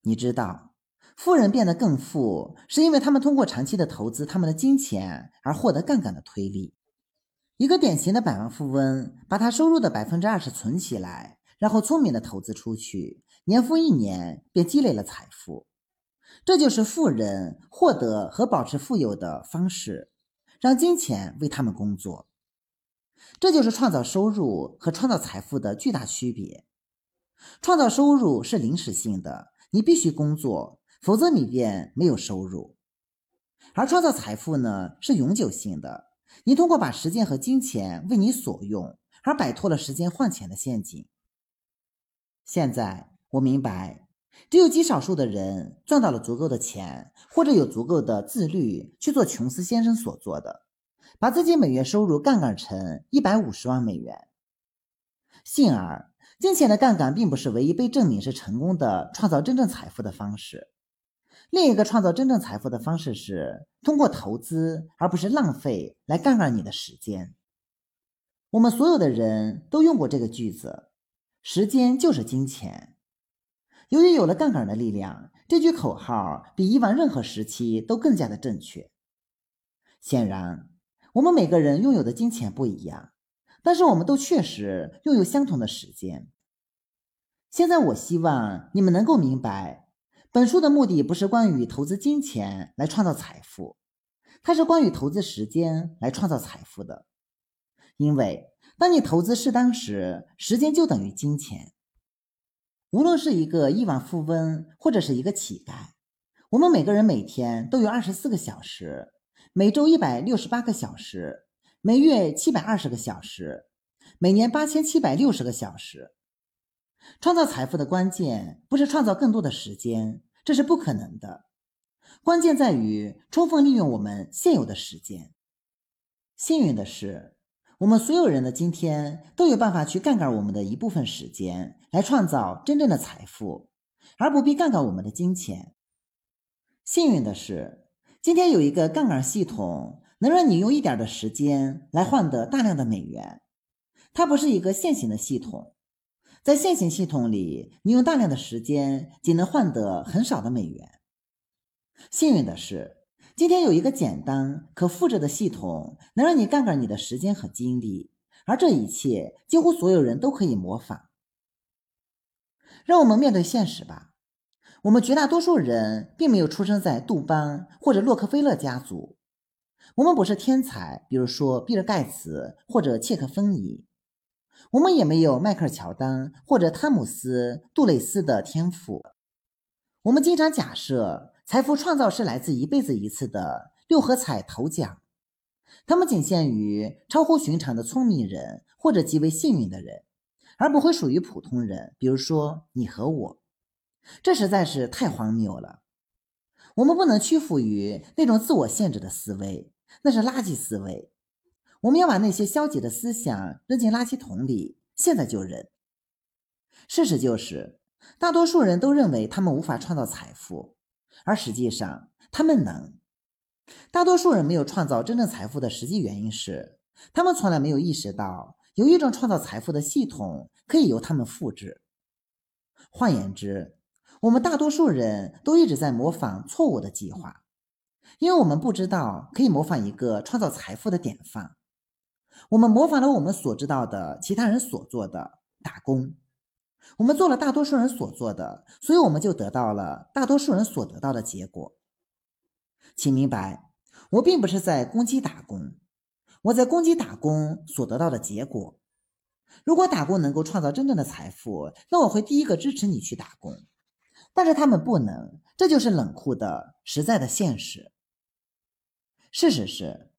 [0.03, 0.75] 你知道，
[1.17, 6.75] 富人变得更富，是因为他们通过长期的投资他们的金钱而获得杠杆的推力。
[7.57, 15.69] 一个典型的百万富翁，把他收入的百分之二十存起来，然后聪明的投资出去，年复一年便积累了财富。
[16.45, 20.11] 这就是富人获得和保持富有的方式，
[20.61, 22.27] 让金钱为他们工作。
[23.39, 26.67] 这就是创造收入和创造财富的巨大区别。
[27.63, 32.75] 创造收入是临时性的，你必须工作，否则你便没有收入；
[33.75, 36.14] 而创造财富呢，是永久性的。
[36.43, 41.07] 你通过把时间和金钱为你所用，而摆脱了时间换钱的陷阱。
[42.45, 44.07] 现在我明白，
[44.51, 50.67] 只有极少数的人赚到了足够的钱，或者有足够的自律去做琼斯先生所做的，
[51.19, 54.29] 把自己每月收入杠杆成一百五十万美元。
[55.45, 60.69] 幸而，金钱的杠杆并不是唯一被证明是成功的创造真正财富的方式。
[61.55, 67.33] 另一个创造真正财富的方式是通过投资，而不是浪费来杠杆你的时间。
[68.51, 70.89] 我们所有的人都用过这个句子
[71.45, 72.97] ：“时间就是金钱。”
[73.91, 78.91] 由于有了杠杆的力量，这句口号比以往任何时期都更加的正确。
[80.01, 80.69] 显然，
[81.13, 83.11] 我们每个人拥有的金钱不一样，
[83.63, 86.27] 但是我们都确实拥有相同的时间。
[87.49, 89.84] 现在我希望你们能够明白，
[90.35, 93.77] 本书的目的不是关于投资金钱来创造财富，
[94.43, 97.07] 它是关于投资时间来创造财富的。
[97.99, 101.73] 因为当你投资适当时，时间就等于金钱。
[102.91, 105.91] 无论是一个亿万富翁，或者是一个乞丐，
[106.51, 109.13] 我们每个人每天都有二十四个小时，
[109.53, 111.45] 每周一百六十八个小时，
[111.81, 113.67] 每月七百二十个小时，
[114.19, 116.14] 每年八千七百六十个小时。
[117.21, 121.45] 创造财富的关键不是创造更多的时间，这是不可能的。
[122.23, 125.33] 关键在于充分利用我们现有的时间。
[126.37, 127.33] 幸运的是。
[127.79, 133.69] 我们所有人的今天都有办法去杠杆我们的一部分时间，来创造真正的财富，
[134.17, 135.75] 而不必杠杆我们的金钱。
[136.85, 137.89] 幸运的是，
[138.23, 143.43] 今天有一个杠杆系统，能让你用一点的时间来换得大量的美元。
[144.15, 145.74] 它不是一个现行的系统，
[146.45, 151.01] 在线性系统里，你用大量的时间仅能换得很少的美元。
[152.11, 152.99] 幸运的是。
[153.35, 158.13] 今天有一个简单可复制的系统，能让你杠杆你的时间和精力，
[158.47, 161.09] 而这一切几乎所有人都可以模仿。
[162.85, 164.13] 让我们面对现实吧，
[164.83, 169.17] 我们绝大多数人并没有出生在杜邦或者洛克菲勒家族，
[169.97, 173.85] 我们不是天才，比如说比尔盖茨或者切克芬尼，
[174.73, 179.03] 我们也没有迈克尔乔丹或者汤姆斯杜蕾斯的天赋。
[180.03, 181.33] 我们经常假设。
[181.47, 185.03] 财富创造是来自一辈子一次的六合彩头奖，
[185.87, 190.05] 它们仅限于超乎寻常的聪明人或者极为幸运的人，
[190.57, 193.39] 而不会属于普通人，比如说你和我。
[194.23, 195.81] 这实在是太荒谬了。
[196.77, 199.71] 我们不能屈服于那种自我限制的思维，
[200.03, 201.13] 那是垃圾思维。
[201.85, 205.67] 我们要把那些消极的思想扔进垃圾桶里，现在就扔。
[206.89, 207.79] 事实就是，
[208.19, 210.77] 大多数人都认为他们无法创造财富。
[211.27, 212.95] 而实际上，他们能。
[213.91, 216.79] 大多数人没有创造真正财富的实际原因是，
[217.13, 221.83] 他们从来没有意识到有一种创造财富的系统可以由他们复制。
[222.89, 223.77] 换言之，
[224.23, 227.43] 我们大多数人都一直在模仿错误的计划，
[228.21, 231.57] 因为我们不知道可以模仿一个创造财富的典范。
[232.51, 236.15] 我们模仿了我们所知道的其他人所做的打工。
[236.99, 241.75] 我们做了大多数人所做的，所以我们就得到了大多数人所得到的结果。
[242.95, 243.71] 请明白，
[244.11, 245.75] 我并不是在攻击打工，
[246.43, 248.79] 我在攻击打工所得到的结果。
[249.65, 253.65] 如果打工能够创造真正的财富，那我会第一个支持你去打工。
[254.33, 257.93] 但是他们不能，这就是冷酷的、实在的现实。
[259.31, 260.13] 事实是，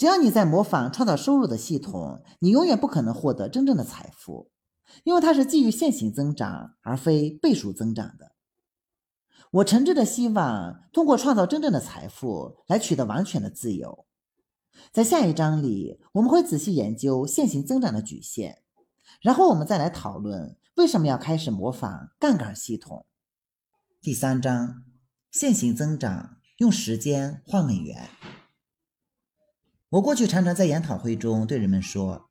[0.00, 4.50] 只要你在模仿创造收入的系统，你永远不可能获得真正的财富。
[5.04, 8.32] 因为它是基于线性增长而非倍数增长的。
[9.50, 14.06] 我诚挚的希望通过创造真正的财富来取得完全的自由。
[14.90, 18.54] 在下一章里，我们会仔细研究线性增长的局限，
[19.20, 23.04] 然后我们再来讨论为什么要开始模仿杠杆系统。
[24.00, 24.82] 第三章：
[25.30, 28.08] 线性增长用时间换美元。
[29.90, 32.30] 我过去常常在研讨会中对人们说。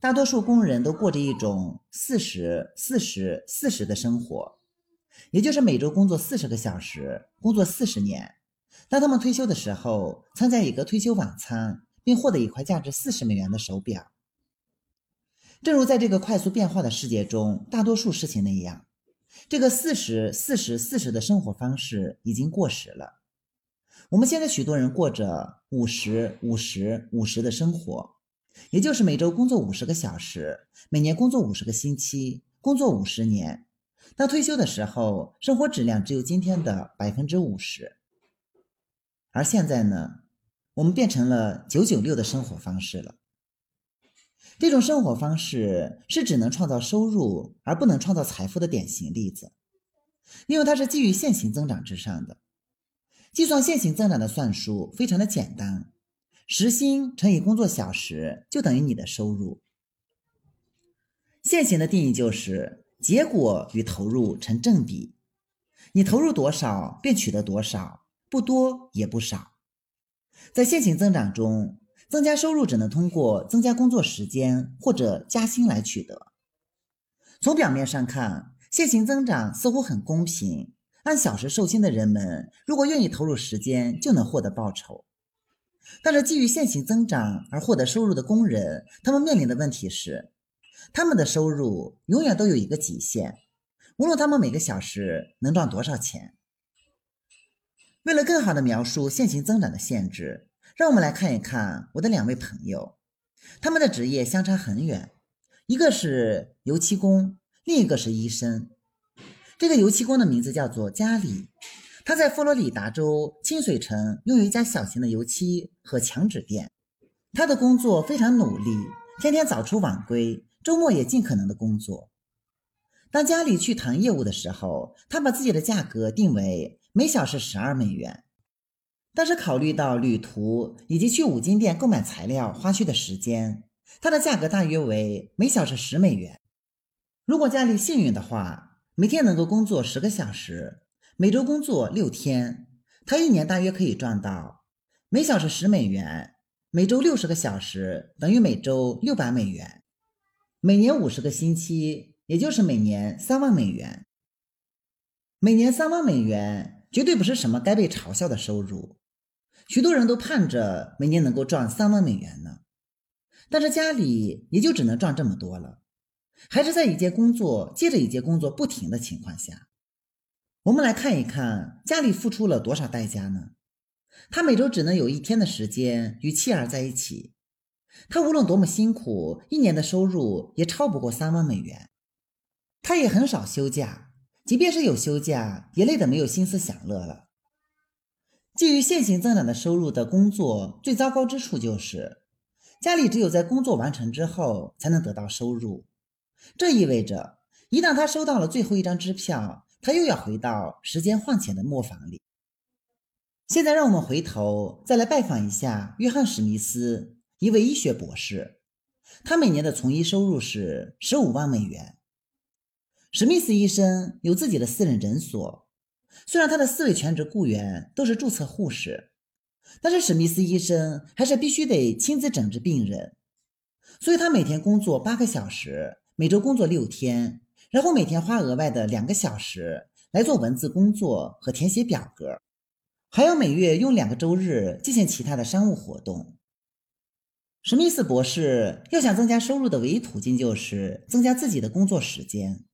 [0.00, 4.58] 大多数工人都过着一种四十四十四十的生活，
[5.30, 8.34] 也就是每周工作四十个小时，工作四十年。
[8.88, 14.10] 当他们退休的时候，参加一个退休晚餐，并获得一块价值四十美元的手表。
[15.62, 18.84] 正如在这个快速变化的世界中，大多数事情那样，
[19.48, 23.20] 这个四十四十四十的生活方式已经过时了。
[24.10, 28.16] 我们现在许多人过着五十五十五十的生活。
[28.70, 33.66] 也就是每周工作五十个小时，每年工作五十个星期，工作五十年。
[34.16, 37.96] 到退休的时候，生活质量只有今天的百分之五十。
[39.32, 40.20] 而现在呢，
[40.74, 43.16] 我们变成了九九六的生活方式了。
[44.58, 49.52] 这种生活方式是只能创造收入而不能创造财富的典型例子，
[50.46, 52.38] 因为它是基于线性增长之上的。
[53.36, 55.92] 计算线性增长的算术非常的简单。
[56.46, 59.60] 时薪乘以工作小时就等于你的收入。
[61.42, 65.16] 线性的定义就是结果与投入成正比，
[65.92, 69.52] 你投入多少便取得多少，不多也不少。
[70.54, 71.78] 在线性增长中，
[72.08, 76.28] 增加收入只能通过增加工作时间或者加薪来取得。
[77.42, 80.72] 从表面上看，线性增长似乎很公平，
[81.06, 85.04] 按小时受薪的人们如果愿意投入时间，就能获得报酬。
[86.02, 90.32] 但是，基于线性增长而获得收入的工人，他们面临的问题是，
[90.92, 93.38] 他们的收入永远都有一个极限。
[93.98, 96.34] 无论他们每个小时能赚多少钱。
[98.02, 102.98] 为了更好的描述线性增长的限制，让我们来看一看我的两位朋友，
[103.60, 105.12] 他们的职业相差很远，
[105.66, 108.70] 一个是油漆工，另一个是医生。
[109.58, 111.48] 这个油漆工的名字叫做加里，
[112.04, 116.70] 他在佛罗里达州清水城拥有一家小型的油漆和墙纸店。
[117.32, 118.70] 他的工作非常努力，
[119.18, 122.10] 天天早出晚归，周末也尽可能的工作。
[123.10, 128.24] 当家里去谈业务的时候，他把自己的价格定为每小时十二美元。
[129.14, 133.62] 但是考虑到旅途以及去五金店购买材料花去的时间，
[134.02, 136.40] 他的价格大约为每小时十美元。
[137.24, 138.65] 如果家里幸运的话，
[138.98, 140.80] 每天能够工作十个小时，
[141.18, 142.66] 每周工作六天，
[143.04, 144.64] 他一年大约可以赚到
[145.10, 146.36] 每小时十美元，
[146.70, 149.82] 每周六十个小时等于每周六百美元，
[150.60, 154.06] 每年五十个星期，也就是每年三万美元。
[155.40, 158.96] 每年三万美元绝对不是什么该被嘲笑的收入，
[159.68, 162.60] 许多人都盼着每年能够赚三万美元呢，
[163.50, 165.82] 但是家里也就只能赚这么多了。
[166.50, 169.68] 还是在一节工作接着一节工作不停的情况下，
[170.64, 173.50] 我们来看一看家里付出了多少代价呢？
[174.30, 177.34] 他每周只能有一天的时间与妻儿在一起，
[178.08, 181.90] 他无论多么辛苦，一年的收入也超不过三万美元。
[182.82, 184.10] 他也很少休假，
[184.44, 187.26] 即便是有休假，也累得没有心思享乐了。
[188.54, 192.22] 基于线性增长的收入的工作，最糟糕之处就是，
[192.80, 195.84] 家里只有在工作完成之后才能得到收入。
[196.56, 202.20] 这意味着，一旦他收到了最后一张支票，他又要回到时间换钱的磨坊里。
[203.48, 208.60] 现在，让我们回头再来拜访一下约翰·史密斯，一位医学博士。
[209.22, 211.96] 他每年的从医收入是十五万美元。
[213.12, 215.68] 史密斯医生有自己的私人诊所，
[216.26, 219.12] 虽然他的四位全职雇员都是注册护士，
[219.80, 223.16] 但是史密斯医生还是必须得亲自诊治病人，
[224.00, 225.98] 所以他每天工作八个小时。
[226.18, 232.40] 每周工作六天，然后每天花额外的两个小时来做文字工作和填写表格，
[233.10, 236.38] 还要每月用两个周日进行其他的商务活动。
[237.60, 242.64] 史密斯博士要想增加收入的唯一途径就是增加自己的工作时间，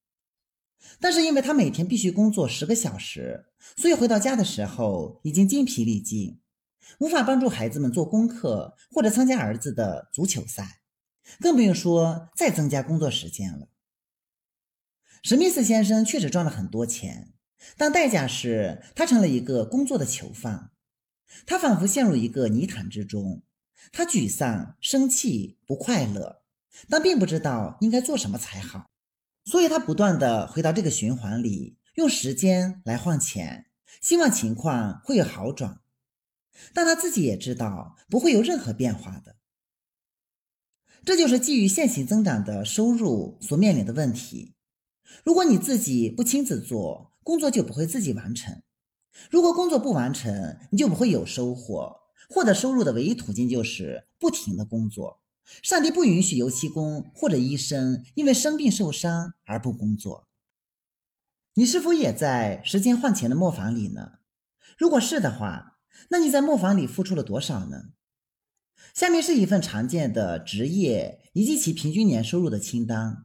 [1.01, 6.39] 但是因为他每天必须工作十个小时，所以回到家的时候已经精疲力尽，
[7.01, 10.82] 无法帮助孩子们做功课或者参加儿子的足球赛。
[11.41, 13.69] 更不用说再增加工作时间了。
[15.23, 17.33] 史密斯先生确实赚了很多钱，
[17.77, 20.73] 但代价是他成了一个工作的囚犯。
[21.47, 23.43] 他仿佛陷入一个泥潭之中，
[23.93, 26.43] 他沮丧、生气、不快乐，
[26.89, 28.91] 但并不知道应该做什么才好。
[29.45, 33.67] 所以他不断的回到这个循环里，用时间来换钱，
[34.01, 35.81] 希望情况会有好转。
[36.75, 39.37] 但他自己也知道不会有任何变化的。
[41.05, 44.55] 这就是基于线性增长的收入所面临的问题。
[45.25, 48.63] 如果你自己不亲自做，工作就不会自己完成；
[49.31, 51.97] 如果工作不完成，你就不会有收获。
[52.29, 55.21] 获得收入的唯一途径就是不停的工作。
[55.63, 60.29] 上帝不允许油漆工或者医生因为生病受伤而不工作。
[61.55, 64.13] 你是否也在时间换钱的磨坊里呢？
[64.79, 65.79] 如果是的话，
[66.11, 67.91] 那你在磨坊里付出了多少呢？
[68.95, 73.25] 下面是一份常见的职业以及其平均年收入的清单，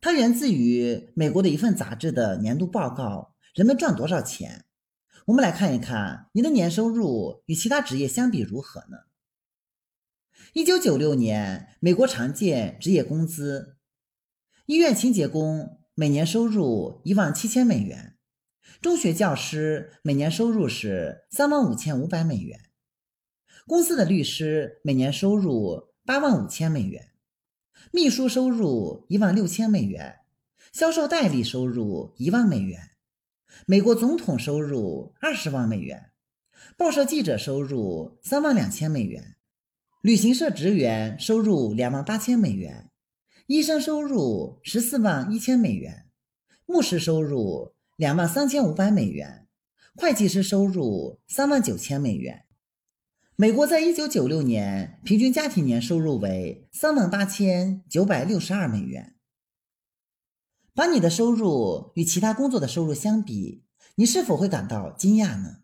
[0.00, 3.34] 它源自于美国的一份杂志的年度报告。
[3.54, 4.66] 人们赚多少钱？
[5.26, 8.98] 我们来看一看你的年收入与其他职业相比如何呢？
[10.52, 13.76] 一九九六年，美国常见职业工资：
[14.66, 18.16] 医院清洁工每年收入一万七千美元，
[18.80, 22.67] 中学教师每年收入是三万五千五百美元。
[23.68, 27.10] 公司的律师每年收入八万五千美元，
[27.92, 30.20] 秘书收入一万六千美元，
[30.72, 32.92] 销售代理收入一万美元，
[33.66, 36.12] 美国总统收入二十万美元，
[36.78, 39.36] 报社记者收入三万两千美元，
[40.00, 42.88] 旅行社职员收入两万八千美元，
[43.48, 46.06] 医生收入十四万一千美元，
[46.64, 49.46] 牧师收入两万三千五百美元，
[49.94, 52.46] 会计师收入三万九千美元。
[53.40, 59.14] 美国在一九九六年平均家庭年收入为三万八千九百六十二美元。
[60.74, 63.62] 把你的收入与其他工作的收入相比，
[63.94, 65.58] 你是否会感到惊讶呢？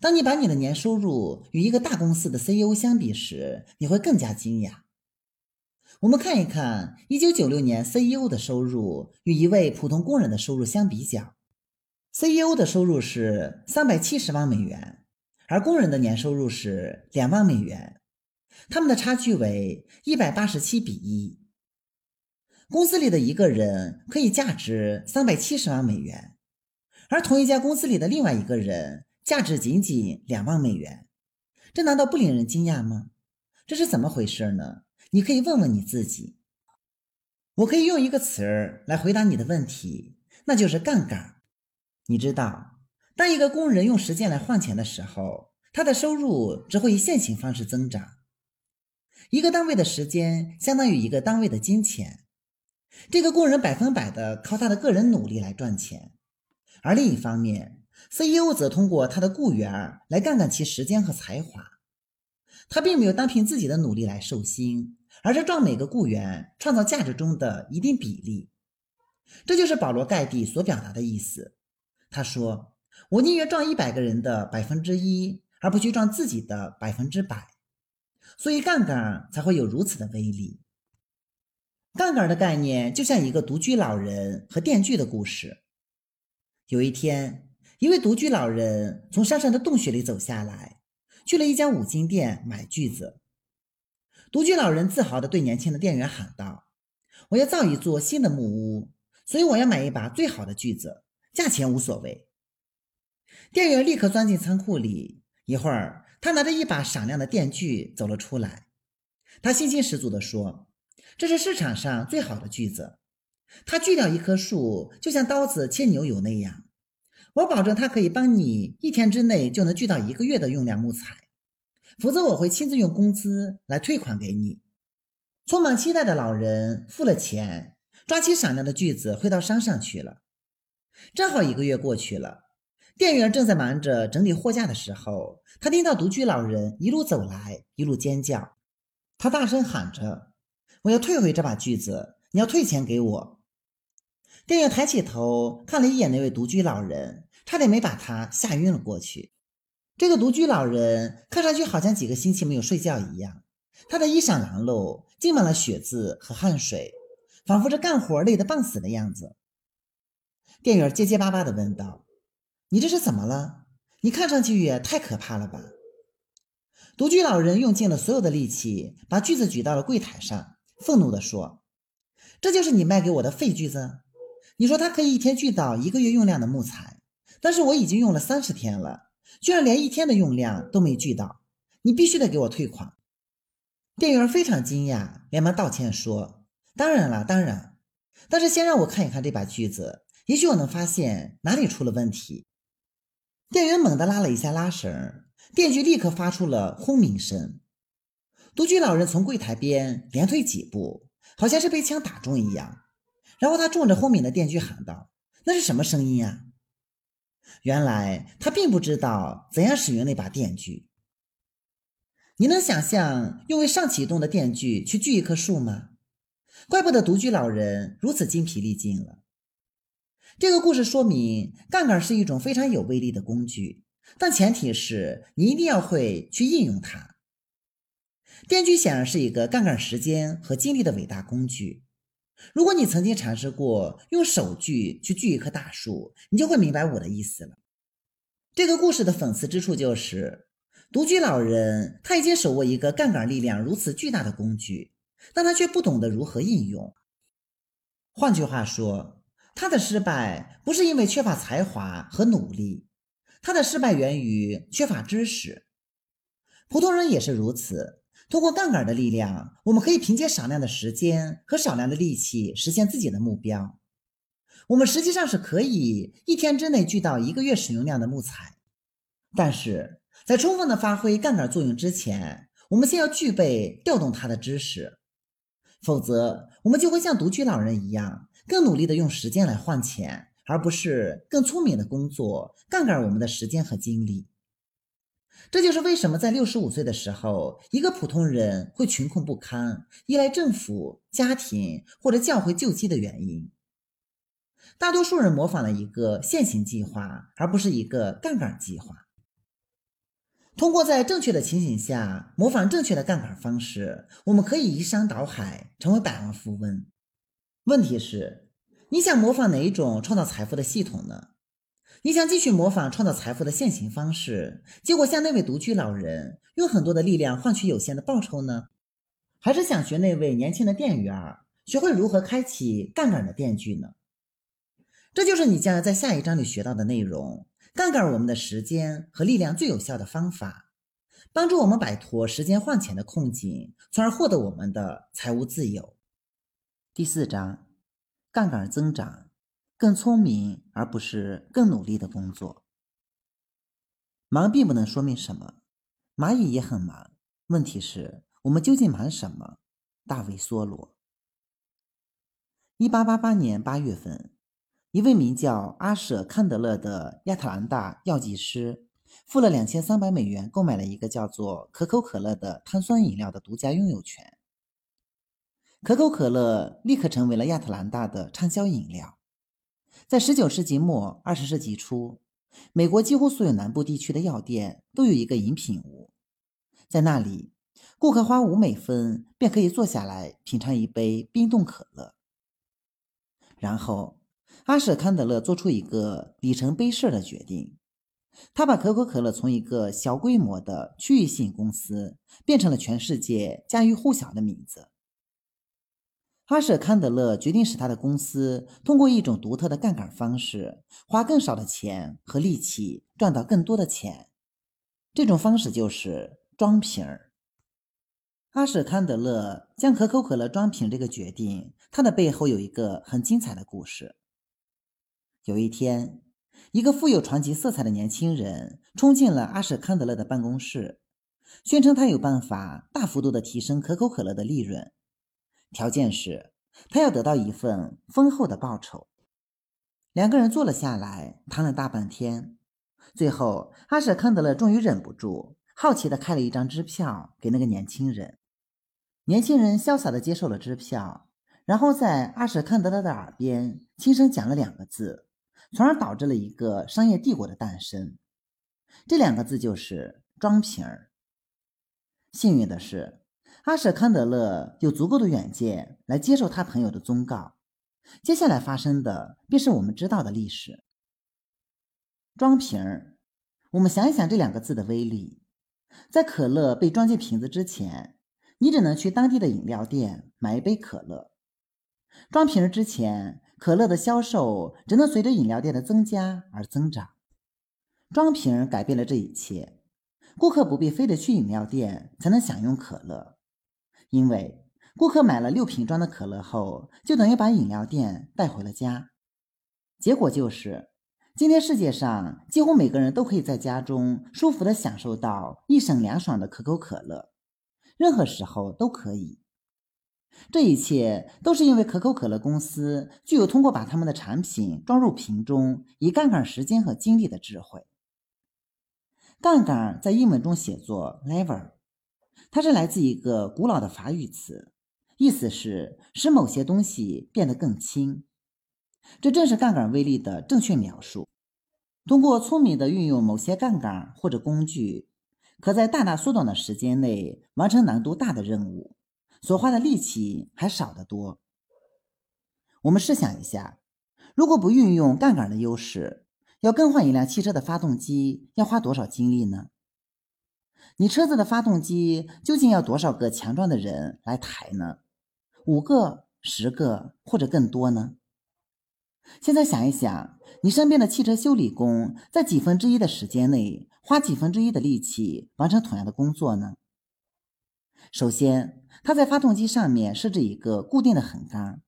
[0.00, 4.76] 当你把你的年收入与一个大公司的 CEO 相比时，你会更加惊讶。
[6.00, 11.34] 我们看一看1996年 CEO 的收入与一位普通工人的收入相比较
[12.14, 15.01] ，CEO 的收入是370万美元，
[15.52, 18.00] 而工人的年收入是2万美元，
[18.70, 22.70] 他们的差距为187比1。
[22.70, 26.36] 公司里的一个人可以价值370万美元，
[27.10, 31.06] 而同一家公司里的另外一个人价值仅仅2万美元，
[31.74, 33.10] 这难道不令人惊讶吗？
[33.66, 34.84] 这是怎么回事呢？
[35.10, 36.38] 你可以问问你自己，
[37.56, 41.42] 我可以用一个词儿来回答你的问题，那就是杠杆。
[42.06, 42.71] 你知道，
[43.16, 48.06] 当一个工人用时间来换钱的时候，他的收入只会以线性方式增长。
[49.30, 52.20] 一个单位的时间相当于一个单位的金钱，
[53.10, 56.12] 这个工人百分百的靠他的个人努力来赚钱，
[56.82, 57.78] 而另一方面
[58.10, 61.62] ，CEO 则通过他的雇员来杠杆其时间和才华，
[62.68, 64.98] 他并没有单凭自己的努力来受薪。
[65.22, 68.50] 而是赚每个雇员创造价值中的一定比例，
[69.44, 71.54] 这就是保罗·盖蒂所表达的意思。
[72.10, 72.71] 他说
[73.12, 77.48] ：“我宁愿赚一百个人的百分之一，而不去赚自己的百分之百。”
[78.38, 80.60] 所以杠杆才会有如此的威力。
[81.92, 85.62] 杠杆的概念就像一个独居老人和电锯的故事。
[86.68, 87.50] 有一天，
[87.80, 90.80] 一位独居老人从山上的洞穴里走下来，
[91.26, 93.20] 去了一家五金店买锯子。
[94.30, 96.66] 独居老人自豪地对年轻的店员喊道
[97.28, 98.90] ：“我要造一座新的木屋，
[99.26, 101.04] 所以我要买一把最好的锯子，
[101.34, 102.26] 价钱无所谓。”
[103.52, 108.66] 店员立刻钻进仓库里，一会儿，他拿着一把闪亮的电锯走了出来。
[109.42, 110.68] 他信心十足地说
[111.18, 112.96] ：“这是市场上最好的锯子，
[113.66, 116.64] 它锯掉一棵树就像刀子切牛油那样。
[117.34, 121.28] 我保证，它可以帮你一天之内就能锯到一个月的用量木材。”
[122.00, 124.62] 否则我会亲自用工资来退款给你。
[125.44, 127.76] 充满期待的老人付了钱，
[128.06, 130.22] 抓起闪亮的锯子回到山上去了。
[131.14, 132.44] 正好一个月过去了，
[132.96, 138.56] 店员正在忙着整理货架的时候，他听到独居老人一路走来，一路尖叫。
[139.18, 140.32] 他大声喊着
[140.82, 142.16] ：“我要退回这把锯子！
[142.32, 143.40] 你要退钱给我！”
[144.46, 149.32] 店员抬起头看了一眼那位独居老人，差点没把他吓晕了过去。
[149.96, 153.42] 这个独居老人看上去好像几个星期没有睡觉一样，
[153.88, 156.92] 他的衣衫褴褛，浸满了血渍和汗水，
[157.46, 159.36] 仿佛是干活累得半死的样子。
[160.62, 162.04] 店员结结巴巴地问道
[162.72, 163.66] ：“你这是怎么了？
[164.00, 165.60] 你看上去也太可怕了吧！”
[166.96, 171.62] 独居老人用尽了所有的力气，把锯子举到了柜台上，愤怒地说
[172.40, 173.98] ：“这就是你卖给我的废锯子？
[174.56, 176.98] 你说它可以一天锯到一个月用量的木材，
[177.42, 179.10] 但是我已经用了三十天了。”
[179.42, 181.42] 居然连一天的用量都没锯到，
[181.82, 182.94] 你必须得给我退款。
[183.96, 187.76] 店员非常惊讶，连忙道歉说：“当然了，当然，
[188.30, 192.46] 但是先让我看一看这把锯子，也许我能发现哪里出了问题。”
[193.52, 195.24] 店员猛地拉了一下拉绳，
[195.54, 197.60] 电锯立刻发出了轰鸣声。
[198.54, 202.78] 独居老人从柜台边连退几步，好像是被枪打中一样，
[203.38, 205.10] 然后他冲着轰鸣的电锯喊道
[205.44, 206.44] ：“那是什么声音啊？”
[207.64, 210.88] 原来他并不知道怎样使用那把电锯。
[212.38, 215.90] 你能想象用未上启动的电锯去锯一棵树吗？
[216.70, 219.21] 怪不得独居老人如此精疲力尽了。
[220.38, 223.84] 这个故事说明，杠杆是一种非常有威力的工具，
[224.18, 227.16] 但前提是你一定要会去应用它。
[228.48, 231.84] 电锯显然是一个杠杆时间和精力的伟大工具。
[232.52, 237.58] 如果你曾经尝试过用手锯去锯一棵大树，你就会明白我的意思了。
[238.52, 240.48] 这个故事的讽刺之处就是，
[240.90, 244.92] 独居老人他已经手握一个杠杆力量如此巨大的工具，
[245.32, 246.92] 但他却不懂得如何应用。
[248.10, 249.21] 换句话说，
[249.54, 252.86] 他的失败不是因为缺乏才华和努力，
[253.40, 255.66] 他的失败源于缺乏知识。
[256.68, 258.00] 普通人也是如此。
[258.28, 263.78] 通过杠杆的力量，我们可以凭借少量的时间和少量的力气实现自己的目标。
[264.68, 268.56] 我们实际上是可以一天之内锯到一个月使用量的木材，
[269.36, 274.98] 但是在充分的发挥杠杆作用之前，我们先要具备调动它的知识，
[275.82, 284.26] 否则我们就会像独居老人一样，更努力的用时间来换钱，而不是更聪明的工作杠杆我们的时间和精力。
[285.50, 293.50] 这就是为什么在六十五岁的时候，一个普通人会穷困不堪，依赖政府、家庭或者教会救济的原因。
[294.78, 299.08] 大多数人模仿了一个现行计划，而不是一个杠杆计划。
[300.56, 306.86] 通过在正确的情形下模仿正确的杠杆方式，我们可以移山倒海，成为百万富翁。
[307.66, 308.48] 问题是，
[308.88, 311.28] 你想模仿哪一种创造财富的系统呢？
[312.02, 318.64] 你想继续模仿创造财富的现行方式，结果像那位独居老人，用很多的力量换取有限的报酬呢？
[319.38, 321.14] 还是想学那位年轻的店员，
[321.64, 323.90] 学会如何开启杠杆的店具呢？
[325.14, 327.46] 这就是你将要在下一章里学到的内容。
[327.74, 330.72] 杠杆我们的时间和力量最有效的方法，
[331.32, 335.94] 帮助我们摆脱时间换钱的困境，从而获得我们的财务自由。
[336.94, 337.66] 第四章，
[338.30, 339.30] 杠杆增长，
[339.78, 342.66] 更聪明而不是更努力的工作。
[344.28, 345.54] 忙并不能说明什么，
[346.14, 347.12] 蚂蚁也很忙。
[347.46, 349.56] 问题是，我们究竟忙什么？
[350.06, 350.94] 大卫·梭罗。
[352.76, 354.30] 一八八八年八月份。
[354.90, 358.86] 一位名叫阿舍康德勒的亚特兰大药剂师，
[359.26, 364.36] 付了两千三百美元购买了一个叫做可口可乐的碳酸饮料的独家拥有权。
[365.84, 369.18] 可口可乐立刻成为了亚特兰大的畅销饮料。
[370.06, 372.20] 在十九世纪末、二十世纪初，
[372.72, 376.10] 美国几乎所有南部地区的药店都有一个饮品屋，
[376.88, 377.50] 在那里，
[377.98, 382.14] 顾客花五美分便可以坐下来品尝一杯冰冻可乐，
[383.58, 384.18] 然后。
[384.66, 387.76] 阿舍康德勒做出一个里程碑式的决定，
[388.54, 394.91] 他把可口可乐从一个小规模的区域性公司变成了全世界家喻户晓的名字。
[396.52, 404.28] 阿舍康德勒决定使他的公司通过一种独特的杠杆方式，花更少的钱和力气赚到更多的钱。
[405.14, 407.32] 这种方式就是装瓶儿。
[408.50, 414.16] 阿舍康德勒将可口可乐装瓶这个决定，它的背后有一个很精彩的故事。
[415.44, 416.20] 有一天，
[416.72, 421.00] 一个富有传奇色彩的年轻人冲进了阿舍康德勒的办公室，
[421.64, 424.92] 宣称他有办法大幅度的提升可口可乐的利润，
[425.72, 426.52] 条件是
[426.88, 429.08] 他要得到一份丰厚的报酬。
[430.12, 432.56] 两个人坐了下来，谈了大半天，
[433.14, 438.38] 最后阿舍康德勒终于忍不住，好奇的开了一张支票给那个年轻人。
[439.24, 441.28] 年轻人潇洒的接受了支票，
[441.64, 445.26] 然后在阿舍康德勒的耳边轻声讲了两个字。
[445.74, 448.18] 从而导致了一个商业帝国的诞生。
[449.06, 451.10] 这两个字就是“装瓶儿”。
[452.32, 453.21] 幸运的是，
[453.62, 457.54] 阿舍康德勒有足够的远见来接受他朋友的忠告。
[458.22, 460.82] 接下来发生的便是我们知道的历史。
[462.36, 463.16] 装瓶儿，
[463.72, 465.42] 我们想一想这两个字的威力。
[466.10, 468.16] 在可乐被装进瓶子之前，
[468.58, 471.30] 你只能去当地的饮料店买一杯可乐。
[472.30, 473.40] 装瓶儿之前。
[473.58, 477.10] 可乐的销售只能随着饮料店的增加而增长。
[478.10, 479.78] 装瓶儿改变了这一切，
[480.36, 483.38] 顾客不必非得去饮料店才能享用可乐，
[484.12, 484.62] 因为
[484.94, 489.08] 顾客买了六瓶装的可乐后，就等于把饮料店带回了家。
[489.98, 490.90] 结果就是，
[491.34, 497.30] 今天世界上几乎每个人都可以在家中舒服地享受到一省凉爽的可口可乐，
[497.96, 499.40] 任何时候都可以。
[500.50, 507.86] 这一切都是因为可口可乐公司具有通过把他们的产品装入瓶中以杠杆时间和精力的智慧。
[509.40, 511.71] 杠杆在英文中写作 lever，
[512.52, 514.72] 它是来自一个古老的法语词，
[515.16, 518.24] 意思是使某些东西变得更轻。
[519.22, 521.26] 这正是杠杆威力的正确描述。
[522.04, 525.08] 通过聪明的运用某些杠杆或者工具，
[525.60, 528.96] 可在大大缩短的时间内完成难度大的任务。
[529.40, 531.40] 所花的力气还少得多。
[532.82, 533.78] 我们试想一下，
[534.34, 536.26] 如果不运用杠杆的优势，
[536.60, 539.68] 要更换一辆汽车的发动机要花多少精力呢？
[540.96, 544.98] 你车子的发动机究竟要多少个强壮的人来抬呢？
[545.66, 548.14] 五个、十个或者更多呢？
[549.40, 556.74] 现在想一想，你身边的汽车修理工在几分之一的时间内花几分之一的力气完成同样的工作呢？
[558.10, 561.80] 首先，他在发动机上面设置一个固定的横杆，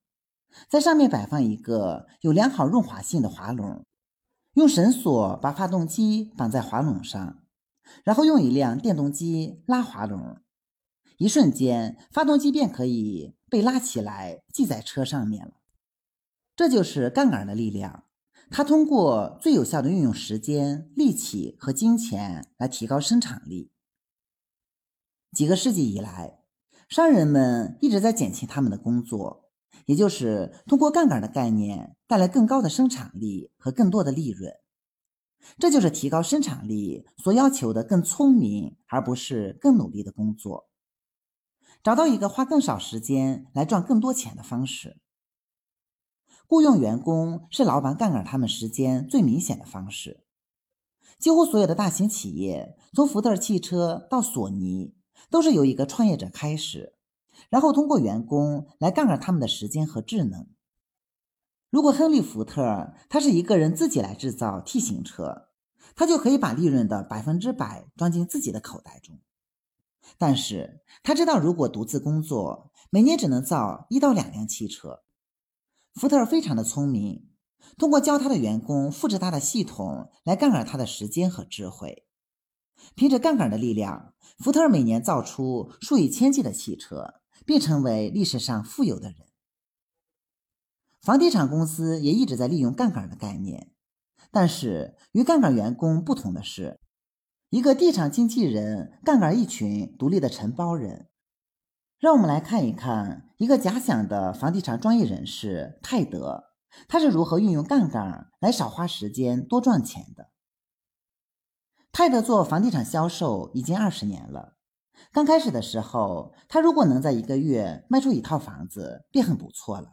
[0.69, 3.83] 在上面摆放一个有良好润滑性的滑轮，
[4.53, 7.43] 用绳索把发动机绑在滑轮上，
[8.03, 10.41] 然后用一辆电动机拉滑轮，
[11.17, 15.53] 一瞬间，发动机便可以被拉起来系在车上面了。
[16.55, 18.05] 这就是杠杆的力量，
[18.49, 23.71] 它通过最有效的运用时间、力气和金钱来提高生产力。
[25.31, 26.39] 几个世纪以来，
[26.87, 29.49] 商人们一直在减轻他们的工作，
[29.85, 34.53] 也就是通过杠杆的概念带来更高的生产力和更多的利润。
[35.57, 40.69] 这就是提高生产力所要求的更聪明，而不是更努力的工作。
[41.83, 44.97] 找到一个花更少时间来赚更多钱的方式。
[46.47, 50.23] 雇佣员工是老板杠杆他们时间最明显的方式。
[51.19, 54.95] 几乎所有的大型企业，从福特汽车到索尼，
[55.29, 56.95] 都是由一个创业者开始，
[57.49, 60.47] 然后通过员工来杠杆他们的时间和智能。
[61.75, 65.49] 如果亨利·福特他是一个人自己来制造 T 型车，
[65.93, 69.19] 他就可以把利润的百分之百装进自己的口袋中。
[70.17, 75.03] 但是他知道，如果独自工作，每年只能造一到两辆汽车。
[75.95, 77.27] 福特非常的聪明。
[77.77, 82.07] 通过教他的员工复制他的系统来杠杆他的时间和智慧，
[82.95, 87.15] 凭着杠杆的力量，福特每年造出数以千计的汽车，
[87.45, 89.27] 并成为历史上富有的人。
[91.05, 93.69] 房地产公司也一直在利用杠杆的概念，
[94.31, 96.79] 但是与杠杆员工不同的是，
[97.51, 101.07] 一个地产经纪人杠杆一群独立的承包人。
[101.99, 106.45] 让我们来看一看一个假想的房地产专业人士泰德。
[106.87, 110.31] 他是如何运用杠杆来少花时间、多赚钱的？
[111.91, 114.55] 泰德做房地产销售已经二十年了。
[115.11, 119.91] 刚开始的时候，他如果能在一个月卖出一套房子，便很不错了。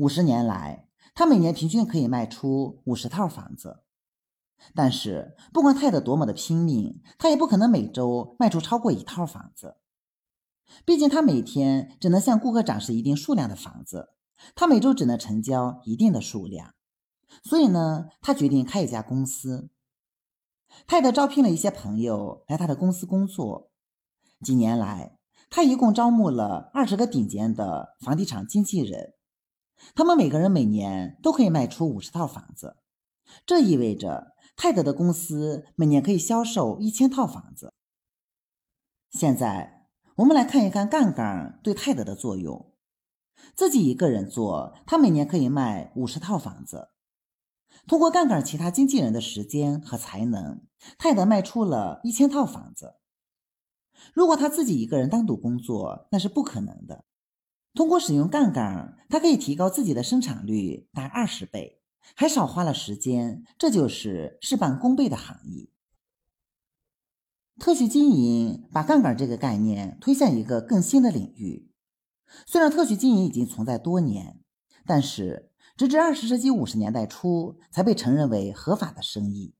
[0.00, 3.82] 五十年来，他每年平均可以卖出五十套房子。
[4.74, 9.76] 但是，不管泰德多么的拼命，他也不可能每周卖出超过一套房子。
[10.86, 14.14] 毕竟，他每天只能向顾客展示一定数量的房子。
[14.54, 16.72] 他每周只能成交一定的数量，
[17.42, 19.68] 所以呢，他决定开一家公司。
[20.86, 23.70] 泰德招聘了一些朋友来他的公司工作。
[24.42, 25.18] 几年来，
[25.50, 29.12] 他一共招募了二十个顶尖的房地产经纪人，
[29.94, 32.76] 他们每个人每年都可以卖出五十套房子。
[33.46, 37.72] 这意味着泰德的公司每年可以销售一千套房子。
[39.10, 42.72] 现在，我们来看一看杠杆对泰德的作用。
[43.54, 46.90] 自己一个人做，他每年可以卖五十套房子。
[47.86, 50.60] 通过杠杆其他经纪人的时间和才能，
[50.98, 52.96] 泰德卖出了一千套房子。
[54.12, 57.04] 如果他自己一个人单独工作，那是不可能的。
[57.74, 61.80] 通过使用杠杆，他可以提高自己的生产率达二十倍，
[62.14, 63.44] 还少花了时间。
[63.56, 65.70] 这就是事半功倍的含义。
[67.58, 71.70] 特许经营把杠杆这个概念推向一个更新的领域。
[72.46, 74.40] 虽然特许经营已经存在多年，
[74.84, 79.54] 但是直至二十世纪五十年代初才被承认为合法的生意。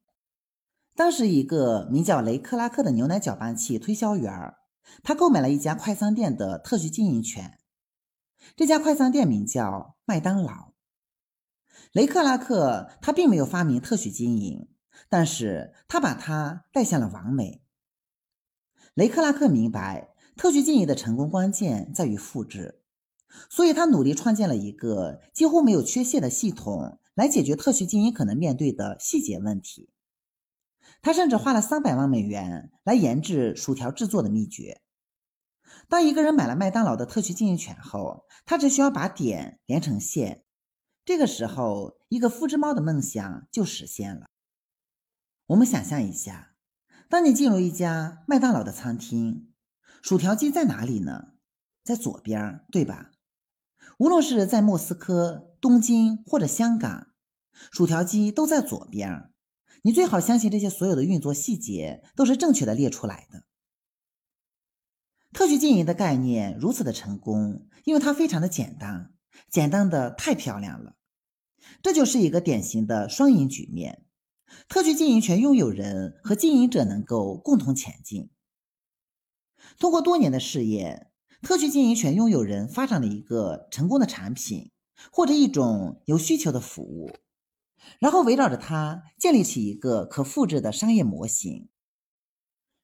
[0.96, 4.32] 当时，一个名叫雷克拉克的牛奶搅拌器推销员，
[5.02, 7.59] 他购买了一家快餐店的特许经营权。
[8.57, 10.72] 这家快餐店名叫麦当劳。
[11.93, 14.68] 雷克拉克他并没有发明特许经营，
[15.09, 17.62] 但是他把它带向了完美。
[18.95, 20.09] 雷克拉克明白。
[20.36, 22.80] 特许经营的成功关键在于复制，
[23.51, 29.91] 所以他努力创建了一个几乎没有缺陷的系统来解决特许经营可能面对的细节问题。
[31.03, 34.80] 他甚至花了三百万美元来研制薯条制作的秘诀。
[35.91, 40.45] 当一个人买了麦当劳的特许经营权后，他只需要把点连成线，
[41.05, 44.28] 这个时候一个复制猫的梦想就实现了。
[45.47, 46.53] 我们想象一下，
[47.09, 49.49] 当你进入一家麦当劳的餐厅。
[50.01, 51.32] 薯条机在哪里呢？
[51.84, 53.11] 在左边，对吧？
[53.99, 57.09] 无论是在莫斯科、东京或者香港，
[57.72, 59.30] 薯条机都在左边。
[59.82, 63.43] 你最好相信这些所有的运作细节都是正确的列出来的。
[65.32, 69.12] 特许经营的概念如此的成功，因为它非常的简单，
[69.48, 70.96] 简单的太漂亮了。
[71.82, 74.04] 这就是一个典型的双赢局面：
[74.68, 78.30] 特许经营权拥有人和经营者能够共同前进。
[79.78, 81.12] 通过多年的试验，
[81.42, 84.72] 特许经营权拥有人发展了一个成功的产品
[85.12, 87.12] 或者一种有需求的服务，
[88.00, 91.68] 然后围绕着它建立起一个可复制的商业模型。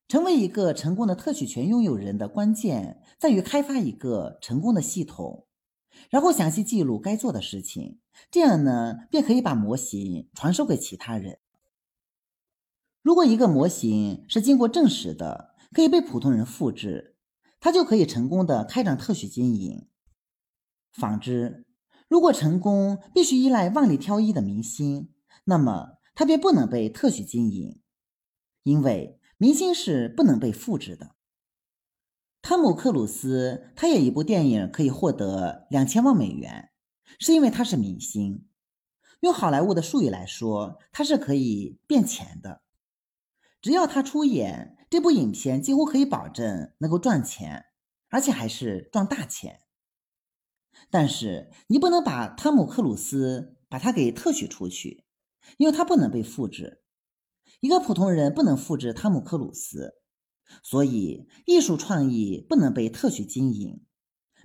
[0.08, 5.46] 成为一个成功的特许权拥有人的关键在于开发一个成功的系统，
[6.10, 7.98] 然后详细记录该做的事情，
[8.30, 11.38] 这样呢便可以把模型传授给其他人。
[13.02, 17.16] 如果一个模型是经过证实的，可以被普通人复制，
[17.58, 19.88] 他就可以成功的开展特许经营。
[20.92, 21.66] 反之，
[22.08, 25.10] 如果成功必须依赖万里挑一的明星，
[25.44, 27.80] 那么他便不能被特许经营，
[28.62, 31.14] 因为明星是不能被复制的。
[32.40, 36.70] 汤姆·克鲁斯他演一部电影可以获得两千万美元，
[37.18, 38.46] 是因为他是明星。
[39.20, 42.62] 用好莱坞的术语来说，他是可以变钱的。
[43.60, 47.64] 只要他出演这部影片，几乎可以保证能够赚钱，
[48.08, 49.60] 而且还是赚大钱。
[50.90, 55.04] 但是你不能把汤姆克鲁斯把他给特许出去，
[55.58, 56.84] 因为他不能被复制。
[57.60, 59.94] 一个普通人不能复制汤姆克鲁斯，
[60.62, 63.84] 所以艺术创意不能被特许经营。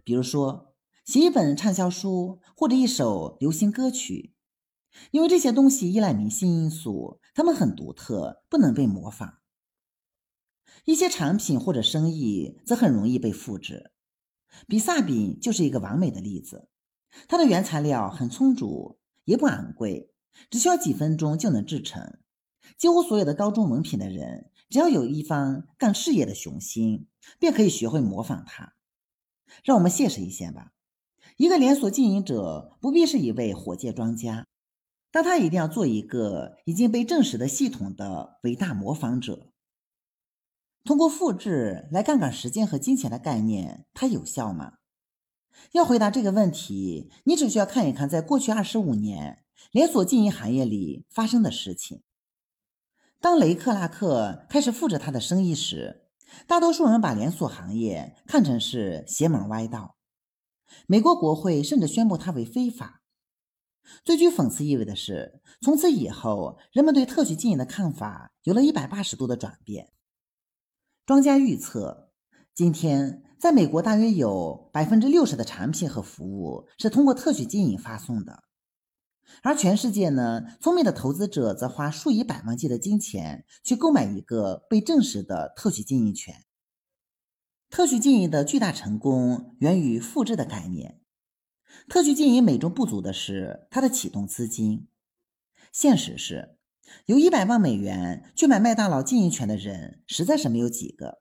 [0.04, 0.74] 比如说，
[1.06, 4.34] 写一本畅销书或者一首流行歌曲，
[5.12, 9.40] 因为这些东西依赖明星因素，它们很独特，不能被模仿。
[10.86, 13.92] 一些产品或者生意则很容易被复制。
[14.68, 16.70] 比萨饼就是一个完美的例子，
[17.28, 20.14] 它的原材料很充足，也不昂贵，
[20.50, 22.20] 只需要几分钟就能制成。
[22.82, 27.06] 几乎所有的高中文凭的人，只要有一方干事业的雄心，
[27.38, 28.74] 便可以学会模仿他。
[29.64, 30.72] 让我们现实一些吧，
[31.38, 34.48] 一个连锁经营者不必是一位火箭专家，
[35.12, 39.52] 但他一定要做一个已经被证实的系统的伟大模仿者。
[40.84, 44.80] 通过复制来杠杆时间和金钱的概念，它有效吗？
[45.74, 52.02] 要回答这个问题，你只需要看一看在过去二十五年连锁经营行业里发生的事情。
[53.22, 56.08] 当雷克拉克开始复制他的生意时，
[56.48, 59.96] 大多数人把连锁行业看成是邪门歪道。
[60.88, 63.04] 美国国会甚至宣布它为非法。
[64.04, 69.94] 最具讽刺意味的是，从此以后，人们对特许经营的看法有了一百八十度的转变。
[71.06, 72.10] 专家预测，
[72.56, 78.44] 今天在美国大约有百分之六十的产品和服务是通过特许经营发送的，
[79.44, 86.44] 而全世界呢，聪明的投资者则花数以百万计的金钱去购买一个被证实的特许经营权。
[87.70, 91.00] 特许经营的巨大成功源于复制的概念。
[91.88, 94.88] 特许经营美中不足的是它的启动资金。
[95.72, 96.58] 现实是。
[97.06, 101.20] 有一百万美元去买麦当劳经营权的人实在是没有几个，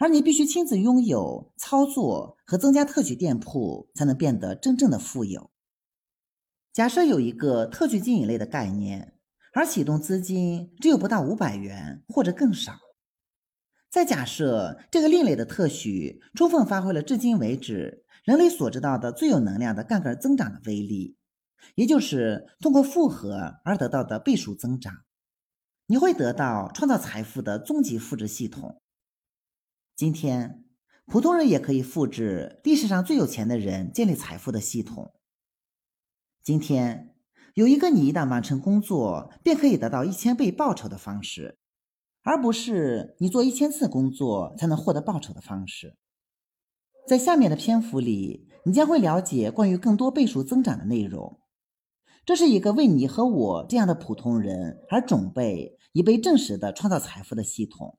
[0.00, 5.51] 而你必须亲自拥有、操作和增加特许店铺，才能变得真正的富有。
[6.72, 9.14] 假设有一个特许经营类的概念，
[9.52, 12.78] 而启动资金只有不到五百元或者更少。
[13.90, 21.18] 再假设这个另类的特许充分发挥了至今为止人类所知道的最有能量的杠杆增长的威力。
[21.76, 25.04] 也就是通过复合而得到的倍数增长，
[25.86, 28.80] 你会得到创造财富的终极复制系统。
[29.94, 30.64] 今天，
[31.06, 35.14] 普通人也可以复制历史上最有钱的人建立财富的系统。
[36.44, 37.14] 今天，
[37.54, 41.56] 有一个你一旦完成工作便可以得到一千倍报酬的方式，
[42.22, 45.96] 而不是你做一千次工作才能获得报酬的方式。
[47.06, 51.38] 在下面的篇幅里，你将会了解关于更多倍数增长的内容。
[52.26, 57.98] 这是一个为你和我这样的普通人而准备、已被证实的创造财富的系统。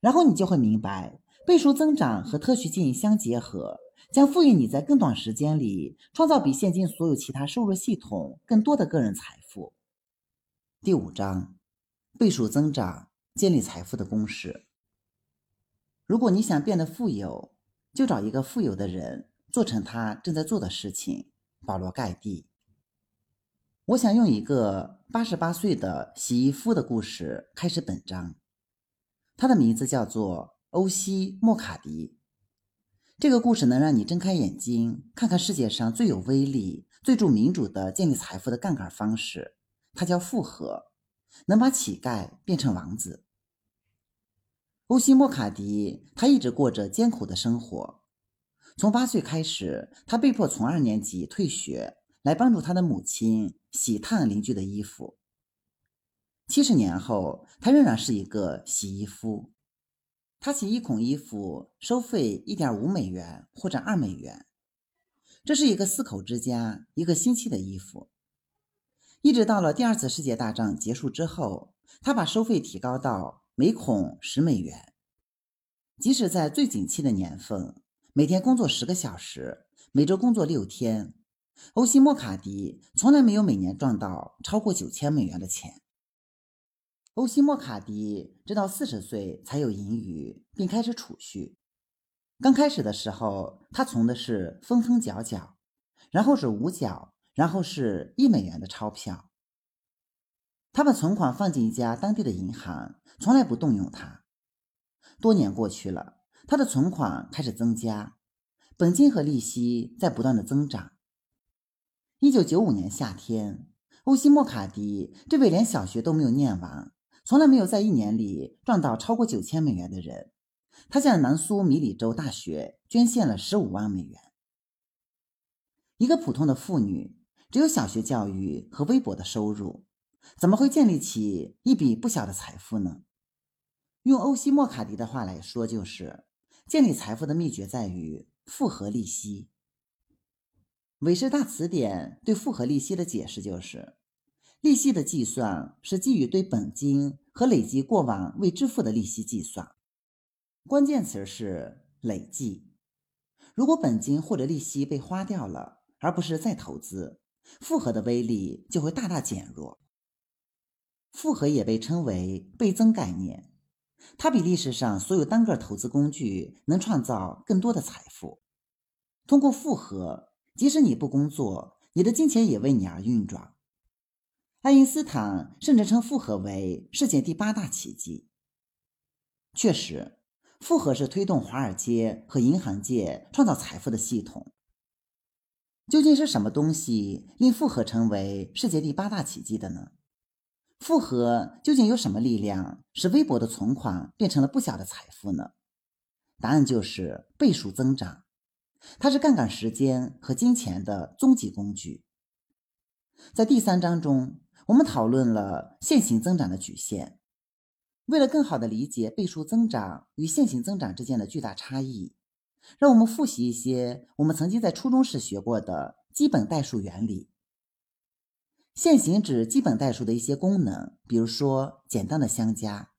[0.00, 3.78] 然后你就会明白，倍数增长和特许经营相结合，
[4.10, 9.72] 将赋予你在更短时间里创造比现今所有其他收入系统更多的个人财富。
[10.82, 11.54] 第五章：
[12.18, 14.66] 倍数增长建立财富的公式。
[16.04, 17.52] 如果你想变得富有，
[17.94, 21.30] 就找一个富有的人做成他正在做的事情。
[21.64, 22.48] 保罗·盖蒂。
[23.86, 28.34] 我想用一个八十八岁的洗衣夫的故事开始本章。
[29.36, 32.16] 他的名字叫做欧西·莫卡迪。
[33.18, 39.56] 这个故事能让你睁开眼睛，看看世界上最有威力、最助民主的建立财富的杠杆方式。
[39.94, 40.92] 它叫复合，
[41.46, 43.24] 能把乞丐变成王子。
[44.88, 48.02] 欧西·莫卡迪他一直过着艰苦的生活。
[48.76, 51.96] 从八岁开始，他被迫从二年级退学。
[52.26, 55.16] 来帮助他的母亲洗烫邻居的衣服。
[56.48, 59.52] 七十年后，他仍然是一个洗衣夫。
[60.38, 64.46] 他洗一孔衣服收费一点五美元或者二美元。
[65.44, 68.08] 这是一个四口之家一个星期的衣服。
[69.22, 74.92] 一直到了第二次世界大战结束之后，他把收费提高到每孔十美元。
[75.98, 77.74] 即使在最景气的年份，
[78.12, 81.14] 每天工作十个小时，每周工作六天。
[81.72, 85.80] 欧西莫卡迪从来没有每年赚到超过九千美元的钱。
[87.16, 91.56] 欧西莫卡迪直到四十岁才有盈余，并开始储蓄。
[92.42, 95.56] 刚开始的时候，他存的是分分角角，
[96.10, 99.30] 然后是五角，然后是一美元的钞票。
[100.74, 104.24] 他把存款放进一家当地的银行，从来不动用它。
[105.18, 108.18] 多年过去了，他的存款开始增加，
[108.76, 110.92] 本金和利息在不断的增长。
[112.18, 113.70] 一九九五年夏天，
[114.04, 116.92] 欧西莫卡迪这位连小学都没有念完，
[117.26, 120.30] 从来没有在一年里赚到超过九千美元的人，
[120.88, 124.20] 他向南苏米里州大学捐献了十五万美元。
[125.96, 127.16] 一个普通的妇女，
[127.50, 129.84] 只有小学教育和微薄的收入，
[130.38, 133.02] 怎么会建立起一笔不小的财富呢？
[134.04, 136.26] 用欧西莫卡迪的话来说，就是
[136.68, 139.48] 建立财富的秘诀在于复合利息。
[141.00, 143.96] 韦氏大词典对复合利息的解释就是：
[144.60, 149.72] 利息的计算是基于对本金和累积过往未支付的利息计算，
[150.66, 152.66] 关键词是累计。
[153.54, 157.20] 如果本金或者利息被花掉了，而不是再投资，
[157.60, 159.80] 复合的威力就会大大减弱。
[161.12, 163.50] 复合也被称为倍增概念。
[164.18, 168.42] 它比历史上所有单个投资工具能创造更多的财富。
[169.26, 173.54] 通过复合，即使你不工作，你的金钱也为你而运转。
[174.66, 178.26] 爱因斯坦甚至称复合为世界第八大奇迹。
[179.54, 180.18] 确实，
[180.58, 184.52] 复合是推动华尔街和银行界创造财富的系统。
[185.86, 189.92] 究竟是什么东西令复合成为世界第八大奇迹的呢？
[190.80, 195.50] 复合究竟有什么力量，使微薄的存款变成了不小的财富呢？
[196.40, 198.24] 答案就是倍数增长，
[198.98, 202.02] 它是杠杆时间和金钱的终极工具。
[203.32, 207.18] 在第三章中，我们讨论了线性增长的曲线。
[208.06, 212.14] 为了更好地理解倍数增长与线性增长之间的巨大差异，
[212.78, 217.30] 让我们复习一些我们曾经在初中时学过的基本代数原理。
[218.74, 222.90] 线性指基本代数的一些功能，比如说简单的相加。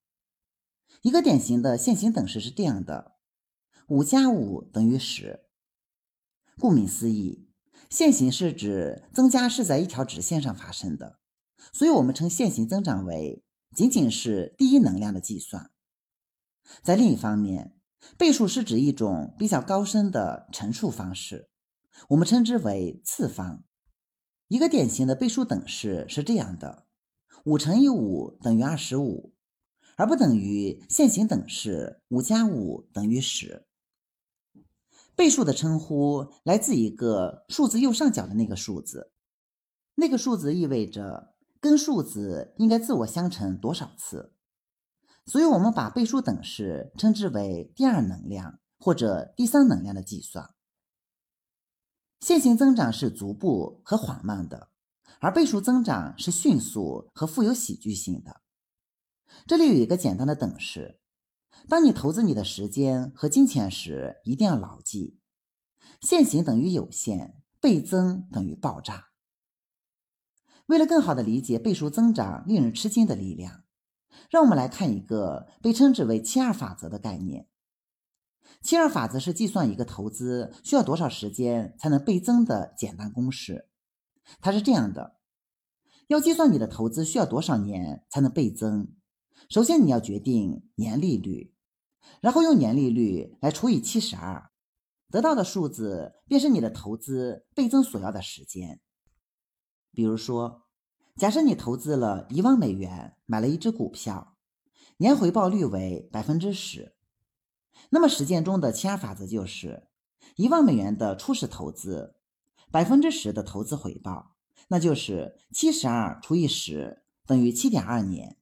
[1.02, 3.18] 一个典型的线性等式是这样的：
[3.88, 5.42] 五加五等于十。
[6.58, 7.48] 顾名思义，
[7.90, 11.20] 线性是指增加是在一条直线上发生的，
[11.74, 13.44] 所以我们称线性增长为
[13.76, 15.72] 仅仅是第一能量的计算。
[16.84, 17.76] 在另一方面，
[18.18, 21.50] 倍数是指一种比较高深的乘数方式，
[22.10, 23.64] 我们称之为次方。
[24.48, 26.86] 一个典型的倍数等式是这样的：
[27.46, 29.34] 五乘以五等于二十五，
[29.96, 33.66] 而不等于线性等式五加五等于十。
[35.16, 39.12] 倍数的称呼来自一个数字右上角的那个数字，
[39.96, 44.34] 那个数字意味着根数字应该自我相乘多少次，
[45.26, 50.54] 所以我们把倍数等式称之为第二能量或者第三能量的计算。
[52.20, 54.70] 线性增长是逐步和缓慢的，
[55.20, 58.42] 而倍数增长是迅速和富有喜剧性的。
[59.46, 61.00] 这里有一个简单的等式：
[61.68, 65.20] 当你投资你的时间和金钱时，一定要牢记，
[66.02, 69.10] 线性等于有限，倍增等于爆炸。
[70.68, 73.64] 为了更好地理解倍数增长令人吃惊的力量，
[74.30, 77.48] 让我们来看一个被称之为七二法则的概念。
[78.62, 83.70] 七二法则是计算一个投资需要多少时间才能倍增的简单公式。
[84.42, 85.18] 它是这样的：
[86.08, 88.94] 要计算你的投资需要多少年才能倍增，
[89.50, 91.54] 首先你要决定年利率，
[92.20, 94.50] 然后用年利率来除以七十二，
[95.10, 98.82] 得到的数字便是你的投资倍增所要的时间。
[99.98, 100.68] 比如说，
[101.16, 104.38] 假设你投资了一万美元买了一只股票，
[104.98, 106.94] 年回报率为百分之十。
[107.90, 109.88] 那么实践中的七二法则就是
[110.36, 112.14] 一万美元的初始投资，
[112.70, 114.36] 百分之十的投资回报，
[114.68, 118.38] 那就是七十二除以十等于七点二年。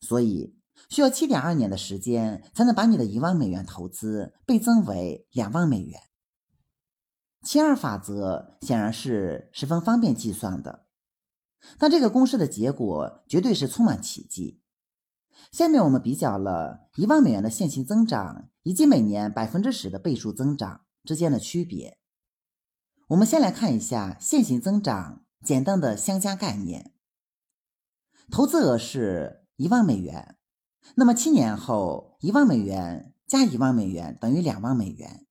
[0.00, 0.56] 所以
[0.88, 6.09] 需要七点二年的时间才能把你的一万美元投资倍增为两万美元。
[7.42, 10.86] 七二法则显然是十分方便计算的，
[11.78, 14.60] 但这个公式的结果绝对是充满奇迹。
[15.50, 21.98] 下面我们比较了一万美元的线性增长以及每年百分之十的倍数增长之间的区别。
[23.08, 26.92] 我们先来看一下线性增长简单的相加概念。
[28.30, 30.36] 投资额是一万美元，
[30.94, 35.26] 那么七年后一万美元加一万美元等于两万美元，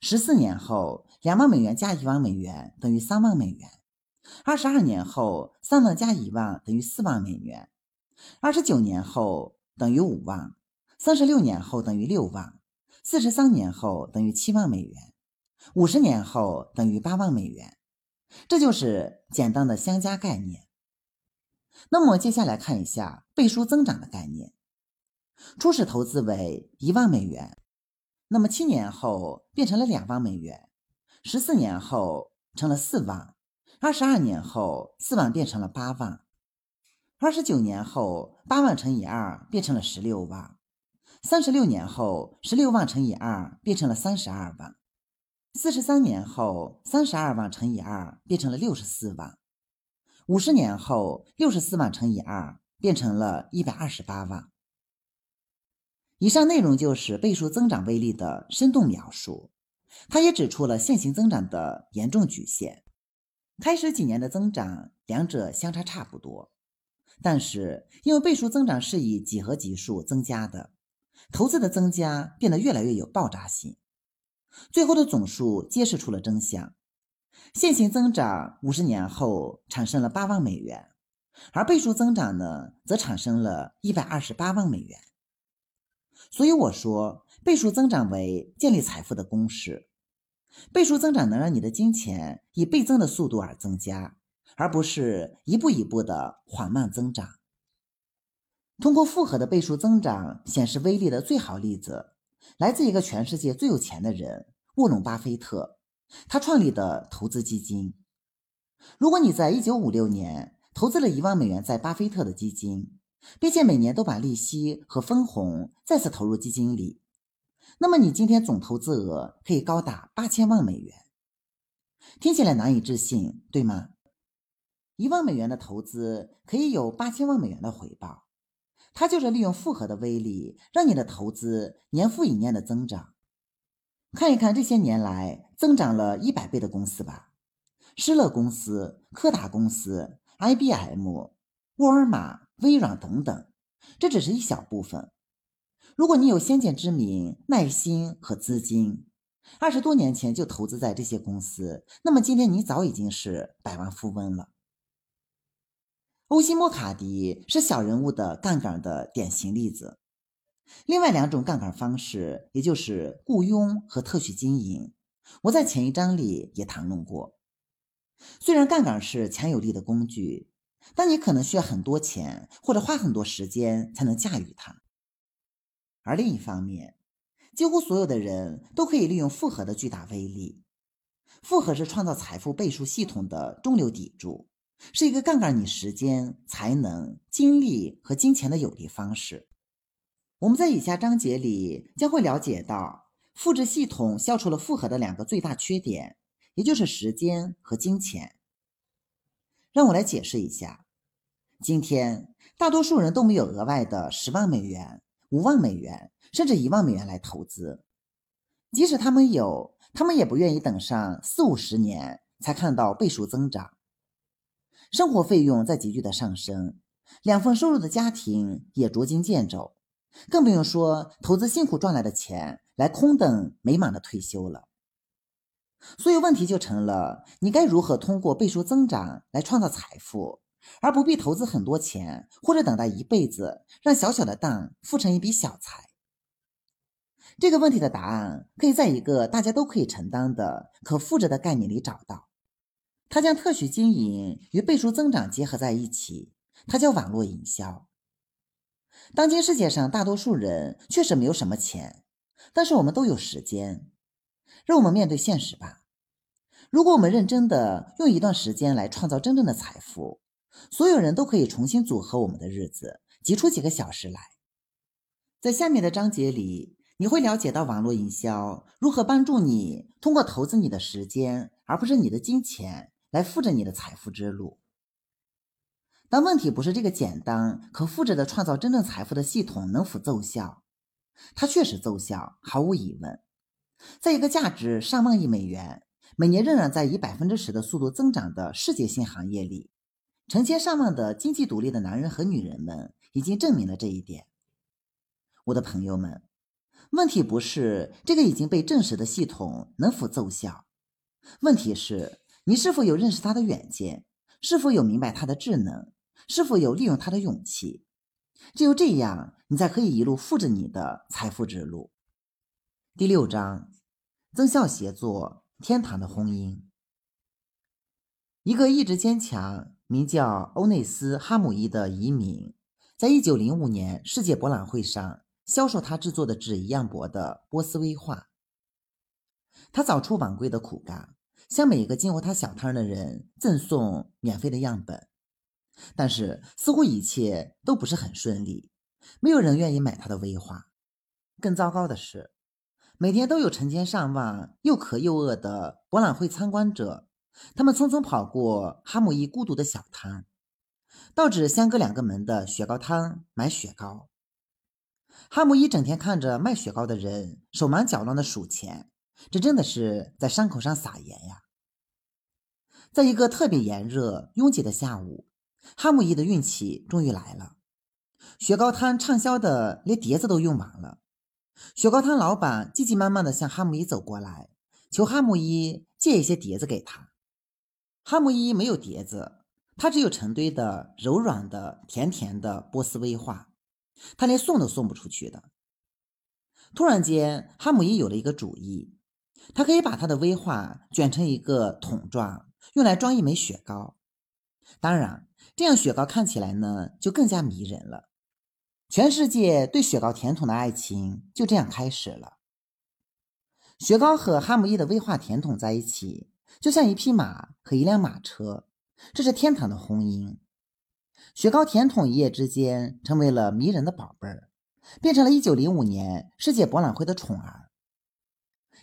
[0.00, 3.70] 十四年后两万美元加一万美元等于三万美元，
[4.44, 7.68] 二十二年后三万加一万等于四万美元。
[8.40, 10.54] 二十九年后等于五万，
[10.98, 12.58] 三十六年后等于六万，
[13.02, 15.12] 四十三年后等于七万美元，
[15.74, 17.76] 五十年后等于八万美元。
[18.48, 20.66] 这就是简单的相加概念。
[21.90, 24.52] 那么接下来看一下倍数增长的概念。
[25.58, 27.58] 初始投资为一万美元，
[28.28, 30.68] 那么七年后变成了两万美元，
[31.22, 33.36] 十四年后成了四万，
[33.80, 36.24] 二十二年后，四万变成了八万；
[37.18, 40.58] 二十九年后，八万乘以二变成了十六万；
[41.22, 44.72] 三十六年后，十六万乘以二变成了三十二万；
[45.54, 49.38] 四十三年后，三十二万乘以二变成了六十四万；
[50.26, 54.50] 五十年后，六十四万乘以二变成了一百二十八万。
[56.18, 59.50] 以上内容就是倍数增长威力的生动描述，
[60.08, 62.84] 它也指出了线性增长的严重局限。
[63.58, 66.52] 开始几年的增长，两者相差差不多，
[67.22, 70.70] 但是因为倍数增长是以几何级数增加的，
[71.32, 73.76] 投资的增加变得越来越有爆炸性。
[74.72, 76.74] 最后的总数揭示出了真相：
[77.52, 80.92] 线性增长五十年后产生了八万美元，
[81.52, 84.98] 而倍数增长呢，则产生了一百二十八万美元。
[86.30, 89.88] 所以我说，倍数增长为建立财富的公式。
[90.72, 94.16] 倍数增长能让你的金钱以倍增的速度而增加，
[94.56, 97.28] 而不是一步一步的缓慢增长。
[98.78, 102.12] 通过复合的倍数增长显示威力的最好例子，
[102.58, 104.46] 来自一个全世界最有钱的人——
[104.76, 105.78] 沃伦·巴菲特。
[106.28, 107.94] 他创立的投资基金。
[108.98, 112.95] 如果你在一九五六年投资了一万美元在巴菲特的基金，
[113.40, 117.00] 并且每年都把利息和分红再次投入基金里，
[117.78, 120.94] 那么你今天总投资额可以高达八千万美元。
[122.20, 123.90] 听起来难以置信，对吗？
[124.96, 128.24] 一万美元的投资可以有八千万美元的回报，
[128.94, 133.12] 它就是利用复合的威力，让你的投资年复一年的增长。
[134.12, 137.32] 看一看这些年来增长了一百倍的公司吧，
[137.96, 142.45] 施乐公司、柯达公司、IBM、沃尔玛。
[142.58, 143.48] 微软等等，
[143.98, 145.10] 这只是一小部分。
[145.94, 149.06] 如果你有先见之明、耐心和资金，
[149.60, 154.50] 二十多年前就投资在这些公司，那么今天你早已经是百万富翁了。
[156.28, 159.98] 欧西莫卡迪是小人物的杠杆的典型例子。
[160.84, 164.92] 另外两种杠杆方式，也就是雇佣和特许经营，
[165.42, 167.38] 我在前一章里也谈论过。
[168.40, 170.50] 虽然杠杆是强有力的工具。
[170.94, 174.82] 但你可能需要很多钱，或者花很多时间才能驾驭它。
[176.02, 176.94] 而另一方面，
[177.54, 180.62] 几乎所有的人都可以利用复合的巨大威力。
[181.42, 184.48] 复合是创造财富倍数系统的中流砥柱，
[184.92, 189.48] 是一个杠杆你时间、才能、精力和金钱的有力方式。
[190.38, 196.16] 我们在以下章节里将会了解到，复制系统消除了复合的两个最大缺点，
[196.54, 198.35] 也就是时间和金钱。
[199.76, 200.86] 让我来解释一下，
[201.60, 207.84] 今天大多数人都没有额外的十万美元、五万美元，甚至一万美元来投资。
[208.72, 213.72] 即使他们有，他们也不愿意等上四五十年才看到倍数增长。
[214.92, 216.78] 生活费用在急剧的上升，
[217.22, 219.76] 两份收入的家庭也捉襟见肘，
[220.30, 224.68] 更不用说投资辛苦赚来的钱来空等美满的退休了。
[225.98, 230.40] 所以问题就成了：你该如何通过倍数增长来创造财富，
[230.80, 235.88] 而不必投资很多钱，或者等待一辈子，让小小的当富成一笔小财？
[237.38, 242.28] 这个问题的答案可以在一个大家都可以承担的可复制的概念里找到。
[243.08, 246.32] 它将特许经营与倍数增长结合在一起，
[246.66, 247.86] 它叫网络营销。
[249.14, 252.04] 当今世界上大多数人确实没有什么钱，
[252.52, 253.90] 但是我们都有时间。
[254.64, 255.82] 让我们面对现实吧。
[256.70, 260.20] 如果我们认真的用一段时间来创造真正的财富，
[260.70, 264.20] 所有人都可以重新组合我们的日子，挤出几个小时来。
[265.40, 274.58] 在下面的章节里，你会了解到网络营销如何帮助你通过投资你的时间，而不是你的金钱，来复制你的财富之路。
[276.08, 280.62] 但问题不是这个简单可复制的创造真正财富的系统能否奏效？
[281.34, 283.20] 它确实奏效，毫无疑问。
[284.00, 285.82] 在一个价值上万亿美元、
[286.18, 289.68] 每年仍然在以百分之十的速度增长的世界性行业里，
[290.28, 294.26] 成千上万的经济独立的男人和女人们已经证明了这一点。
[295.44, 296.22] 我的朋友们，
[296.92, 300.64] 问题不是这个已经被证实的系统能否奏效，
[301.40, 304.06] 问题是你是否有认识它的远见，
[304.40, 305.92] 是否有明白它的智能，
[306.28, 307.84] 是否有利用它的勇气。
[308.54, 311.90] 只有这样，你才可以一路复制你的财富之路。
[312.96, 313.70] 第六章，
[314.34, 316.60] 增效协作，天堂的婚姻。
[318.42, 322.54] 一个意志坚强、名叫欧内斯·哈姆伊的移民，
[322.96, 328.28] 在一九零五年世界博览会上销售他制作的纸一样薄的波斯威画。
[329.72, 331.16] 他早出晚归的苦干，
[331.48, 335.08] 向每一个经过他小摊的人赠送免费的样本。
[335.94, 338.70] 但是似乎一切都不是很顺利，
[339.20, 340.68] 没有人愿意买他的威化。
[341.40, 342.30] 更糟糕的是，
[342.98, 347.06] 每天都有成千上万又渴又饿的博览会参观者，
[347.54, 350.24] 他们匆匆跑过哈姆伊孤独的小摊，
[351.14, 354.08] 到只相隔两个门的雪糕摊买雪糕。
[355.28, 358.90] 哈姆伊整天看着卖雪糕的人手忙脚乱的数钱，
[359.30, 361.42] 这真的是在伤口上撒盐呀！
[362.92, 365.26] 在一个特别炎热、拥挤的下午，
[365.76, 367.56] 哈姆伊的运气终于来了，
[368.38, 371.00] 雪糕摊畅销的连碟子都用完了。
[371.74, 374.48] 雪糕摊老板急急忙忙地向哈姆伊走过来，
[374.90, 377.10] 求哈姆伊借一些碟子给他。
[378.02, 379.38] 哈姆伊没有碟子，
[379.76, 383.48] 他只有成堆的柔软的、甜甜的波斯威化，
[384.16, 385.50] 他连送都送不出去的。
[386.74, 388.94] 突然间，哈姆伊有了一个主意，
[389.54, 393.96] 他可以把他的威化卷成一个桶状，用来装一枚雪糕。
[394.80, 398.05] 当然，这样雪糕看起来呢，就更加迷人了。
[398.88, 402.38] 全世界对雪糕甜筒的爱情就这样开始了。
[403.78, 406.30] 雪糕和哈姆伊的威化甜筒在一起，
[406.60, 408.66] 就像一匹马和一辆马车，
[409.12, 410.36] 这是天堂的婚姻。
[411.34, 414.48] 雪糕甜筒一夜之间成为了迷人的宝贝儿，
[415.02, 417.70] 变成了一九零五年世界博览会的宠儿。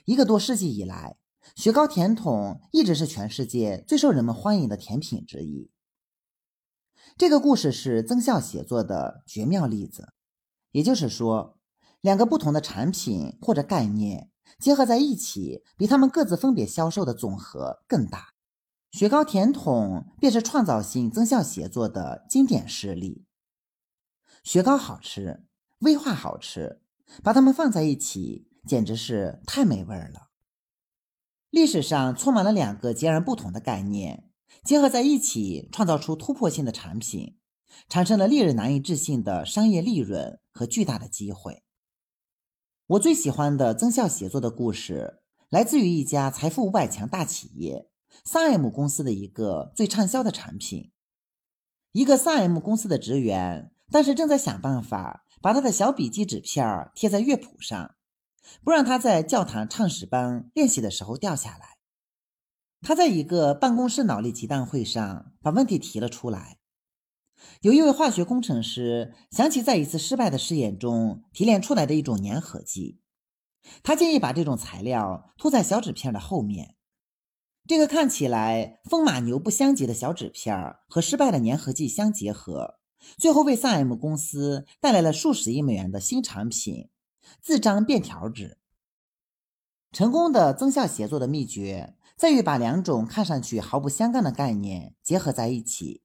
[0.05, 1.17] 一个多世纪以来，
[1.55, 5.71] 雪糕甜筒一直是全世界最受人们欢迎的甜品之一。
[7.15, 10.13] 这个故事是增效写作的绝妙例子，
[10.71, 11.59] 也就是说，
[12.01, 18.33] 两个不同的产品或者概念结合在一起，比他们各自分别销售的总和更大。
[18.91, 23.25] 雪糕甜筒便是创造性增效写作的经典事例。
[24.43, 25.45] 雪糕好吃，
[25.79, 26.81] 威化好吃，
[27.23, 30.29] 把它们放在一起，简直是太美味了。
[31.49, 34.29] 历史上充满了两个截然不同的概念。
[34.63, 37.35] 结合在一起，创造出突破性的产品，
[37.89, 41.63] 产生了令人难以置信的商业利润和巨大的机会。
[42.87, 45.19] 我最喜欢的增效写作的故事，
[45.49, 47.89] 来自于一家财富五百强大企业
[48.25, 50.91] 3M 公司的一个最畅销的产品。
[51.91, 57.95] 一个 3M 公司的职员，当时正在想办法把他的小笔记纸片贴在乐谱上，
[58.63, 61.72] 不让他在教堂唱诗班练习的时候掉下来。
[62.83, 66.59] 他在一个办公室脑力激荡会上把问题提了出来。
[67.61, 72.99] 有一位化学工程师想起在一次失败的试验中提炼出来的一种粘合剂，
[73.83, 76.75] 他建议把这种材料涂在小纸片的后面。
[77.65, 82.79] 这个看起来风马牛不相及的小纸片和失败的粘合剂相结合，
[83.17, 86.89] 最后为 3M 公司带来了数十亿美元的新产品——
[87.41, 88.57] 自张便条纸。
[89.93, 91.95] 成功的增效协作的秘诀。
[92.15, 96.03] 在于把两种看上去毫不相干的概念结合在一起，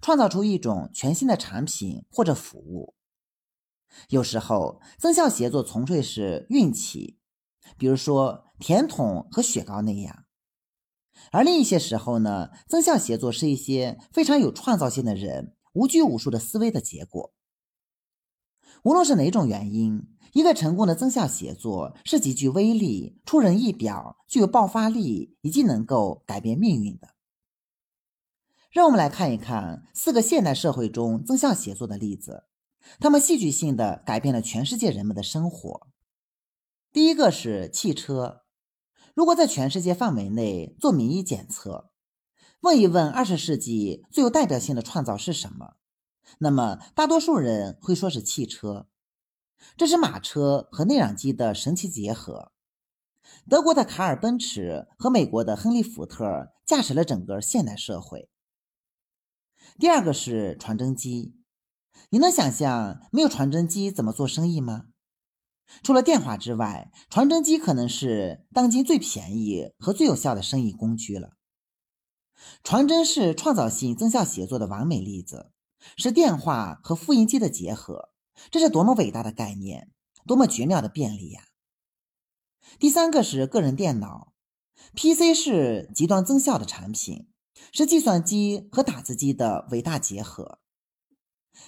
[0.00, 2.94] 创造出一种全新的产品或者服务。
[4.08, 7.18] 有时候，增效协作纯粹是运气，
[7.76, 10.24] 比如说甜筒和雪糕那样；
[11.32, 17.32] 而另一些时候呢，增效协作是一些非常有创造性的人无拘无束的思维的结果。
[18.84, 20.06] 无论是哪种原因。
[20.32, 27.08] 一个成功的增效写作是极具威力、出人意表、具有爆发力以及能够改变命运的。
[28.70, 32.44] 让我们来看一看四个现代社会中增效写作的例子，
[33.00, 35.88] 他们戏剧性的改变了全世界人们的生活。
[36.92, 38.42] 第一个是汽车。
[39.12, 41.90] 如果在全世界范围内做民意检测，
[42.60, 45.74] 问一问二十世纪最有代表性的创造是什么，
[46.38, 48.88] 那么大多数人会说是汽车。
[49.76, 52.52] 这是马车和内燃机的神奇结合。
[53.48, 58.30] 德国的卡尔奔驰和美国的亨利福特驾驶了整个现代社会。
[59.78, 61.34] 第二个是传真机，
[62.08, 64.86] 你能想象没有传真机怎么做生意吗？
[65.82, 71.34] 除了电话之外，传真机可能是当今最便宜和最有效的生意工具了。
[72.64, 75.52] 传真是创造性增效写作的完美例子，
[75.96, 78.10] 是电话和复印机的结合。
[78.50, 79.90] 这是多么伟大的概念，
[80.26, 81.48] 多么绝妙的便利呀！
[82.78, 84.32] 第三个是个人电脑
[84.94, 87.28] ，PC 是极端增效的产品，
[87.72, 90.60] 是计算机和打字机的伟大结合。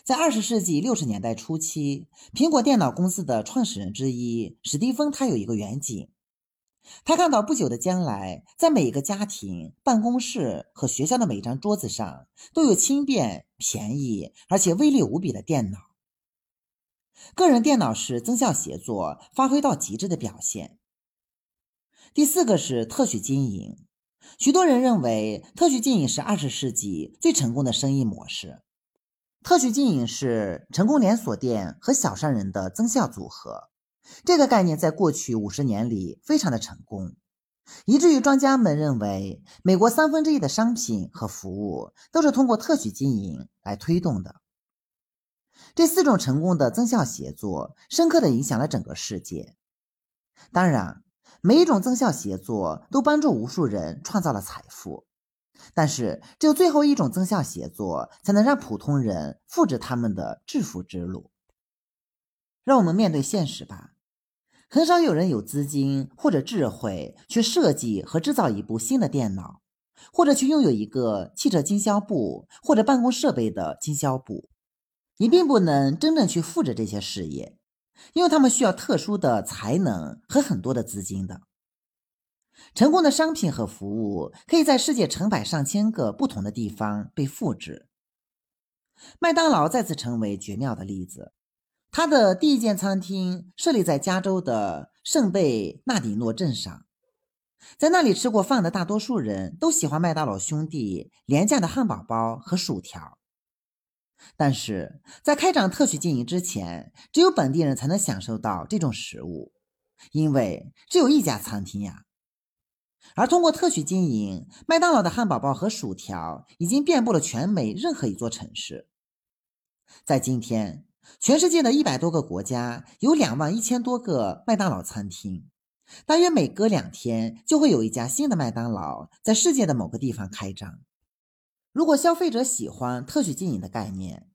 [0.04, 6.11] 在二十世纪六十年代初期，苹果电脑公司的创始人之一史蒂芬，他有一个远景，
[7.04, 15.78] 他看到不久的将来，在每个家庭、办公室和学校的每一张桌子上，都有轻便、便宜而且威力无比的电脑。
[17.34, 20.78] 个人电脑是增效协作发挥到极致的表现。
[22.12, 23.86] 第四个是特许经营，
[24.38, 28.62] 许多人认为特许经营是二十世纪最成功的生意模式。
[29.42, 33.71] 特许经营是成功连锁店和小商人的增效组合。
[34.24, 37.14] 这个概念在过去五十年里非常的成功，
[37.86, 44.36] 以至于专家们认为，美国三分之一的商品和服务都是通过特许经营来推动的。
[45.74, 49.56] 这四种成功的增效协作，深刻的影响了整个世界。
[50.50, 51.04] 当然，
[51.40, 55.06] 每一种增效协作都帮助无数人创造了财富，
[55.72, 61.30] 但是只有最后一种增效协作，才能让普通人复制他们的致富之路。
[62.64, 63.91] 让我们面对现实吧。
[64.74, 69.60] 很少有人有资金或者智慧去设计和制造一部新的电脑，
[70.10, 74.48] 或者去拥有一个汽车经销部或者办公设备的经销部。
[75.18, 77.58] 你并不能真正去复制这些事业，
[78.14, 81.42] 因为他们需要特殊的才能和很多的资金的。
[82.74, 87.88] 成功的商品和服务可以在世界成百上千个不同的地方被复制。
[89.18, 91.34] 麦当劳再次成为绝妙的例子。
[91.94, 96.86] 他的第一间餐厅设立在加州的圣贝纳迪诺镇上，
[97.76, 103.18] 在那里吃过饭的大多数人都喜欢麦当劳兄弟廉价的汉堡包和薯条。
[104.38, 109.52] 但是在开展特许经营之前，只有本地人才能享受到这种食物，
[110.12, 112.04] 因为只有一家餐厅呀。
[113.14, 118.88] 而通过特许经营，麦当劳的汉堡包和薯条已经遍布了全美任何一座城市。
[120.06, 120.86] 在今天。
[121.18, 125.48] 全世界的一百多个国家有两万一千多个麦当劳餐厅，
[126.06, 130.80] 大约每隔两天就会有一家新的麦当劳在世界的某个地方开张。
[131.72, 134.28] 如果消费者喜欢特许经营的概念，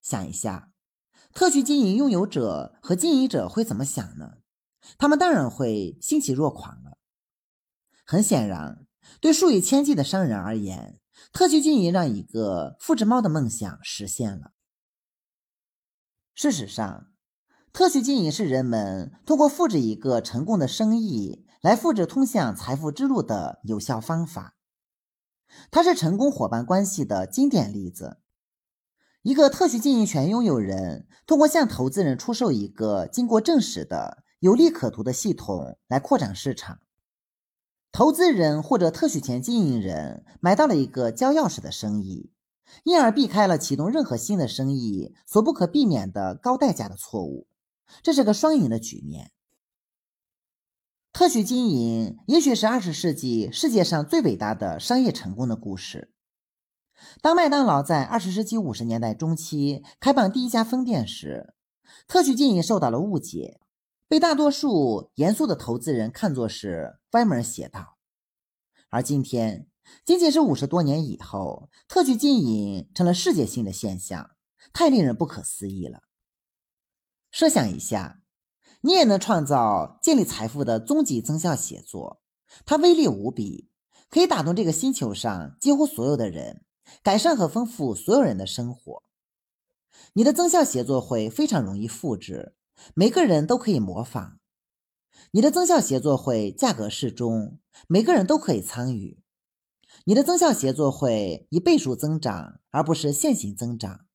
[0.00, 0.70] 想一下，
[1.32, 4.38] 特许经营拥有者和经营者会怎么想呢？
[4.98, 6.98] 他们当然会欣喜若狂了。
[8.04, 8.86] 很显然，
[9.20, 10.98] 对数以千计的商人而言，
[11.32, 14.51] 特许经营让一个复制猫的梦想实现了。
[16.34, 17.06] 事实上，
[17.72, 24.56] 特许经营是人们通过复制一个成功的生意来复制通向财富之路的有效方法。
[25.70, 28.18] 它是成功伙伴关系的经典例子。
[29.22, 36.80] 一个特许经营权拥有人通过向投资人出售一个经过证实的有利可图的系统来扩展市场。
[37.92, 42.31] 投资人或者特许权经营人买到了一个交钥匙的生意。
[42.84, 47.46] 因而避开了启动任何新的生意所不可避免的高代价的错误，
[48.02, 49.30] 这是个双赢的局面。
[51.12, 56.10] 特许经营也许是二十世纪世界上最伟大的商业成功的故事。
[57.20, 61.52] 当麦当劳在二十世纪五十年代中期开办第一家分店时，
[62.06, 63.60] 特许经营受到了误解，
[64.08, 67.98] 被大多数严肃的投资人看作是歪门邪道。
[68.88, 69.66] 而今天，
[70.04, 74.30] 仅仅是五十多年以后，特许经营成了世界性的现象，
[74.72, 76.02] 太令人不可思议了。
[77.30, 78.22] 设想一下，
[78.82, 82.20] 你也能创造建立财富的终极增效写作，
[82.64, 83.70] 它威力无比，
[84.10, 86.64] 可以打动这个星球上几乎所有的人，
[87.02, 89.02] 改善和丰富所有人的生活。
[90.14, 92.54] 你的增效写作会非常容易复制，
[92.94, 94.38] 每个人都可以模仿。
[95.30, 99.21] 你的增效协作会价格适中，每个人都可以参与。
[100.04, 104.06] 你的增效协作会以倍数增长，而不是线性增长。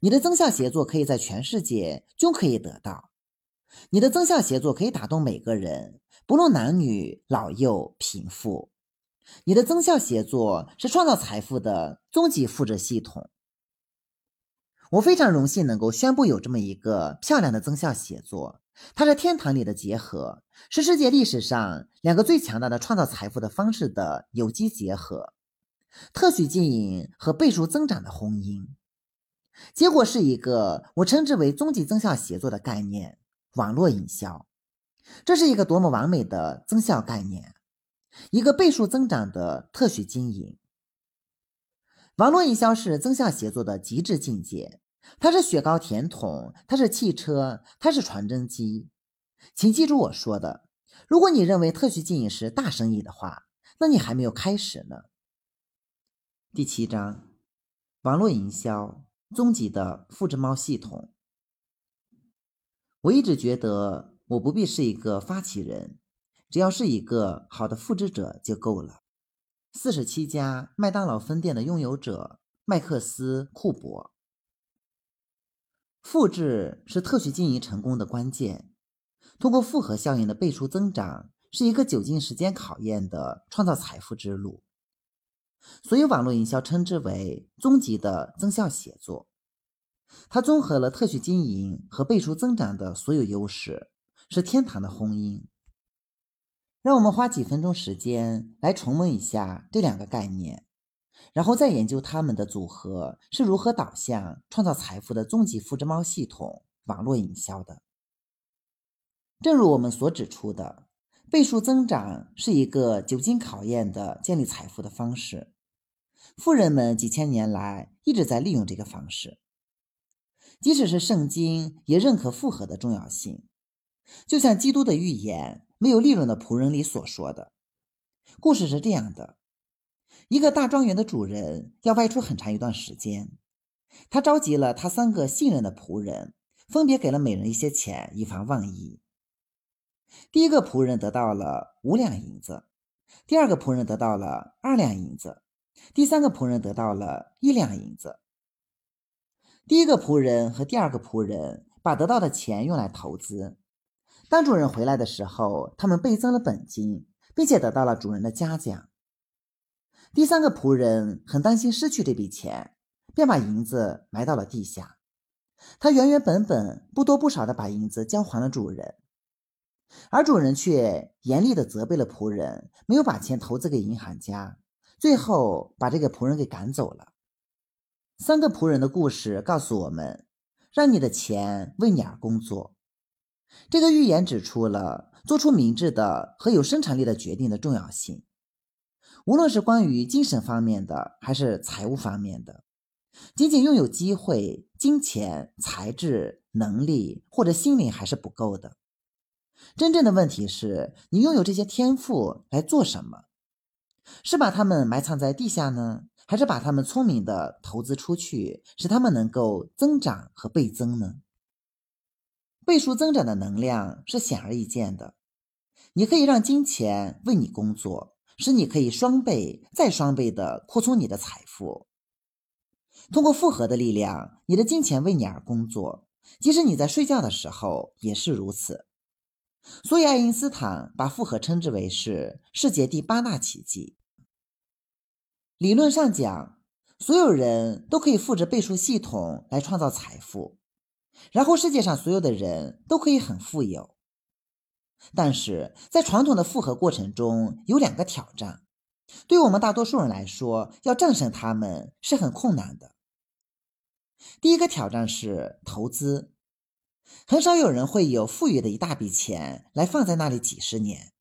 [0.00, 3.10] 你的增效协作可以在全世界均可以得到。
[3.90, 8.70] 你的增效协作可以打动每个人，不论男女老幼贫富。
[9.44, 13.30] 你的增效协作是创造财富的终极复制系统。
[14.92, 18.60] 我非常荣幸能够宣布有这么一个漂亮的增效协作。
[18.94, 25.32] 它是天堂里的结合，是世界历史上两个最强大的创造财富的方式的有机结合，
[26.12, 28.66] 特许经营和倍数增长的婚姻。
[29.72, 33.18] 结果是一个我称之为终极增效协作的概念——
[33.56, 34.46] 网络营销。
[35.24, 37.54] 这是一个多么完美的增效概念！
[38.30, 40.58] 一个倍数增长的特许经营。
[42.16, 44.80] 网络营销是增效协作的极致境界。
[45.18, 48.90] 它是雪糕甜筒，它是汽车，它是传真机。
[49.54, 50.68] 请记住我说的：
[51.08, 53.44] 如果你认为特许经营是大生意的话，
[53.78, 54.96] 那你还没有开始呢。
[56.52, 57.28] 第七章，
[58.02, 59.04] 网络营销
[59.34, 61.12] 终极的复制猫系统。
[63.02, 65.98] 我一直觉得我不必是一个发起人，
[66.50, 69.02] 只要是一个好的复制者就够了。
[69.72, 74.15] 四十七家麦当劳分店的拥有者麦克斯·库珀。
[76.06, 78.70] 复制是特许经营成功的关键。
[79.40, 84.62] 通过复合效应的倍数增长，是一个久经时间考验的创造财富之路，
[85.82, 89.26] 所以网络营销称之为终极的增效写作。
[90.28, 93.90] 它综合了特许经营和倍数增长的所有优势，
[94.30, 95.42] 是天堂的婚姻。
[96.82, 100.65] 让我们花几分钟时间来重温一下这两个概念，
[101.32, 107.82] 然后再研究它们的组合是如何导向创造财富的终极复制猫系统——网络营销的。
[109.40, 110.88] 正如我们所指出的，
[111.30, 115.52] 倍数增长是一个久经考验的建立财富的方式。
[116.36, 119.38] 富人们几千年来一直在利用这个方式。
[120.60, 123.44] 即使是圣经也认可复合的重要性，
[124.26, 127.52] 就像基督的预言《没有利润的仆人》里所说的。
[128.40, 129.36] 故事是这样的：
[130.28, 133.30] 一个大庄园的主人要外出很长一段时间，
[134.10, 136.34] 他召集了他三个信任的仆人，
[136.68, 139.00] 分别给了每人一些钱，以防万一。
[140.32, 142.64] 第一个仆人得到了五两银子，
[143.24, 145.42] 第二个仆人得到了二两银子，
[145.94, 148.18] 第三个仆人得到了一两银子。
[149.68, 153.56] 第一个仆人和第二个仆人把得到的钱用来投资。
[154.28, 158.88] 当主人回来的时候，他们倍增了本金，并且得到了主人的嘉奖。
[160.16, 162.74] 第三个仆人很担心失去这笔钱，
[163.14, 164.96] 便把银子埋到了地下。
[165.78, 168.94] 他原原本本、不多不少的把银子交还了主人，
[170.08, 174.56] 而主人却严厉地责备了仆人，没有把钱投资给银行家，
[174.98, 177.12] 最后把这个仆人给赶走了。
[178.16, 180.24] 三个仆人的故事告诉我们：
[180.72, 182.74] 让你的钱为你而工作。
[183.68, 188.22] 这个寓言指出了做出明智的和有生产力的决定的重要性。
[189.26, 192.62] 无论是关于精神方面的，还是财务方面的，
[193.34, 198.76] 仅仅拥有机会、金钱、才智、能力或者心灵还是不够的。
[199.74, 203.24] 真正的问题是你拥有这些天赋来做什么？
[204.22, 206.04] 是把它们埋藏在地下呢？
[206.28, 211.16] 还是把它们聪明的投资出去，使它们能够增长和倍增呢？
[212.64, 215.14] 倍数增长的能量是显而易见的。
[215.94, 221.86] 你可以让金钱为你工作，使你可以双倍再双倍的扩充你的财富。
[223.12, 226.06] 通过复合的力量，你的金钱为你而工作，
[226.40, 228.86] 即使你在睡觉的时候也是如此。
[229.82, 233.96] 所以，爱因斯坦把复合称之为是世界第八大奇迹。
[235.58, 236.60] 理论上讲，
[237.00, 240.58] 所有人都可以复制倍数系统来创造财富，
[241.32, 243.95] 然后世界上所有的人都可以很富有。
[245.14, 248.62] 但是在传统的复合过程中，有两个挑战，
[249.26, 252.92] 对我们大多数人来说，要战胜他们是很困难的。
[254.40, 256.32] 第一个挑战是投资，
[257.26, 261.12] 很少有人会有富裕的一大笔钱来放在那里几十年。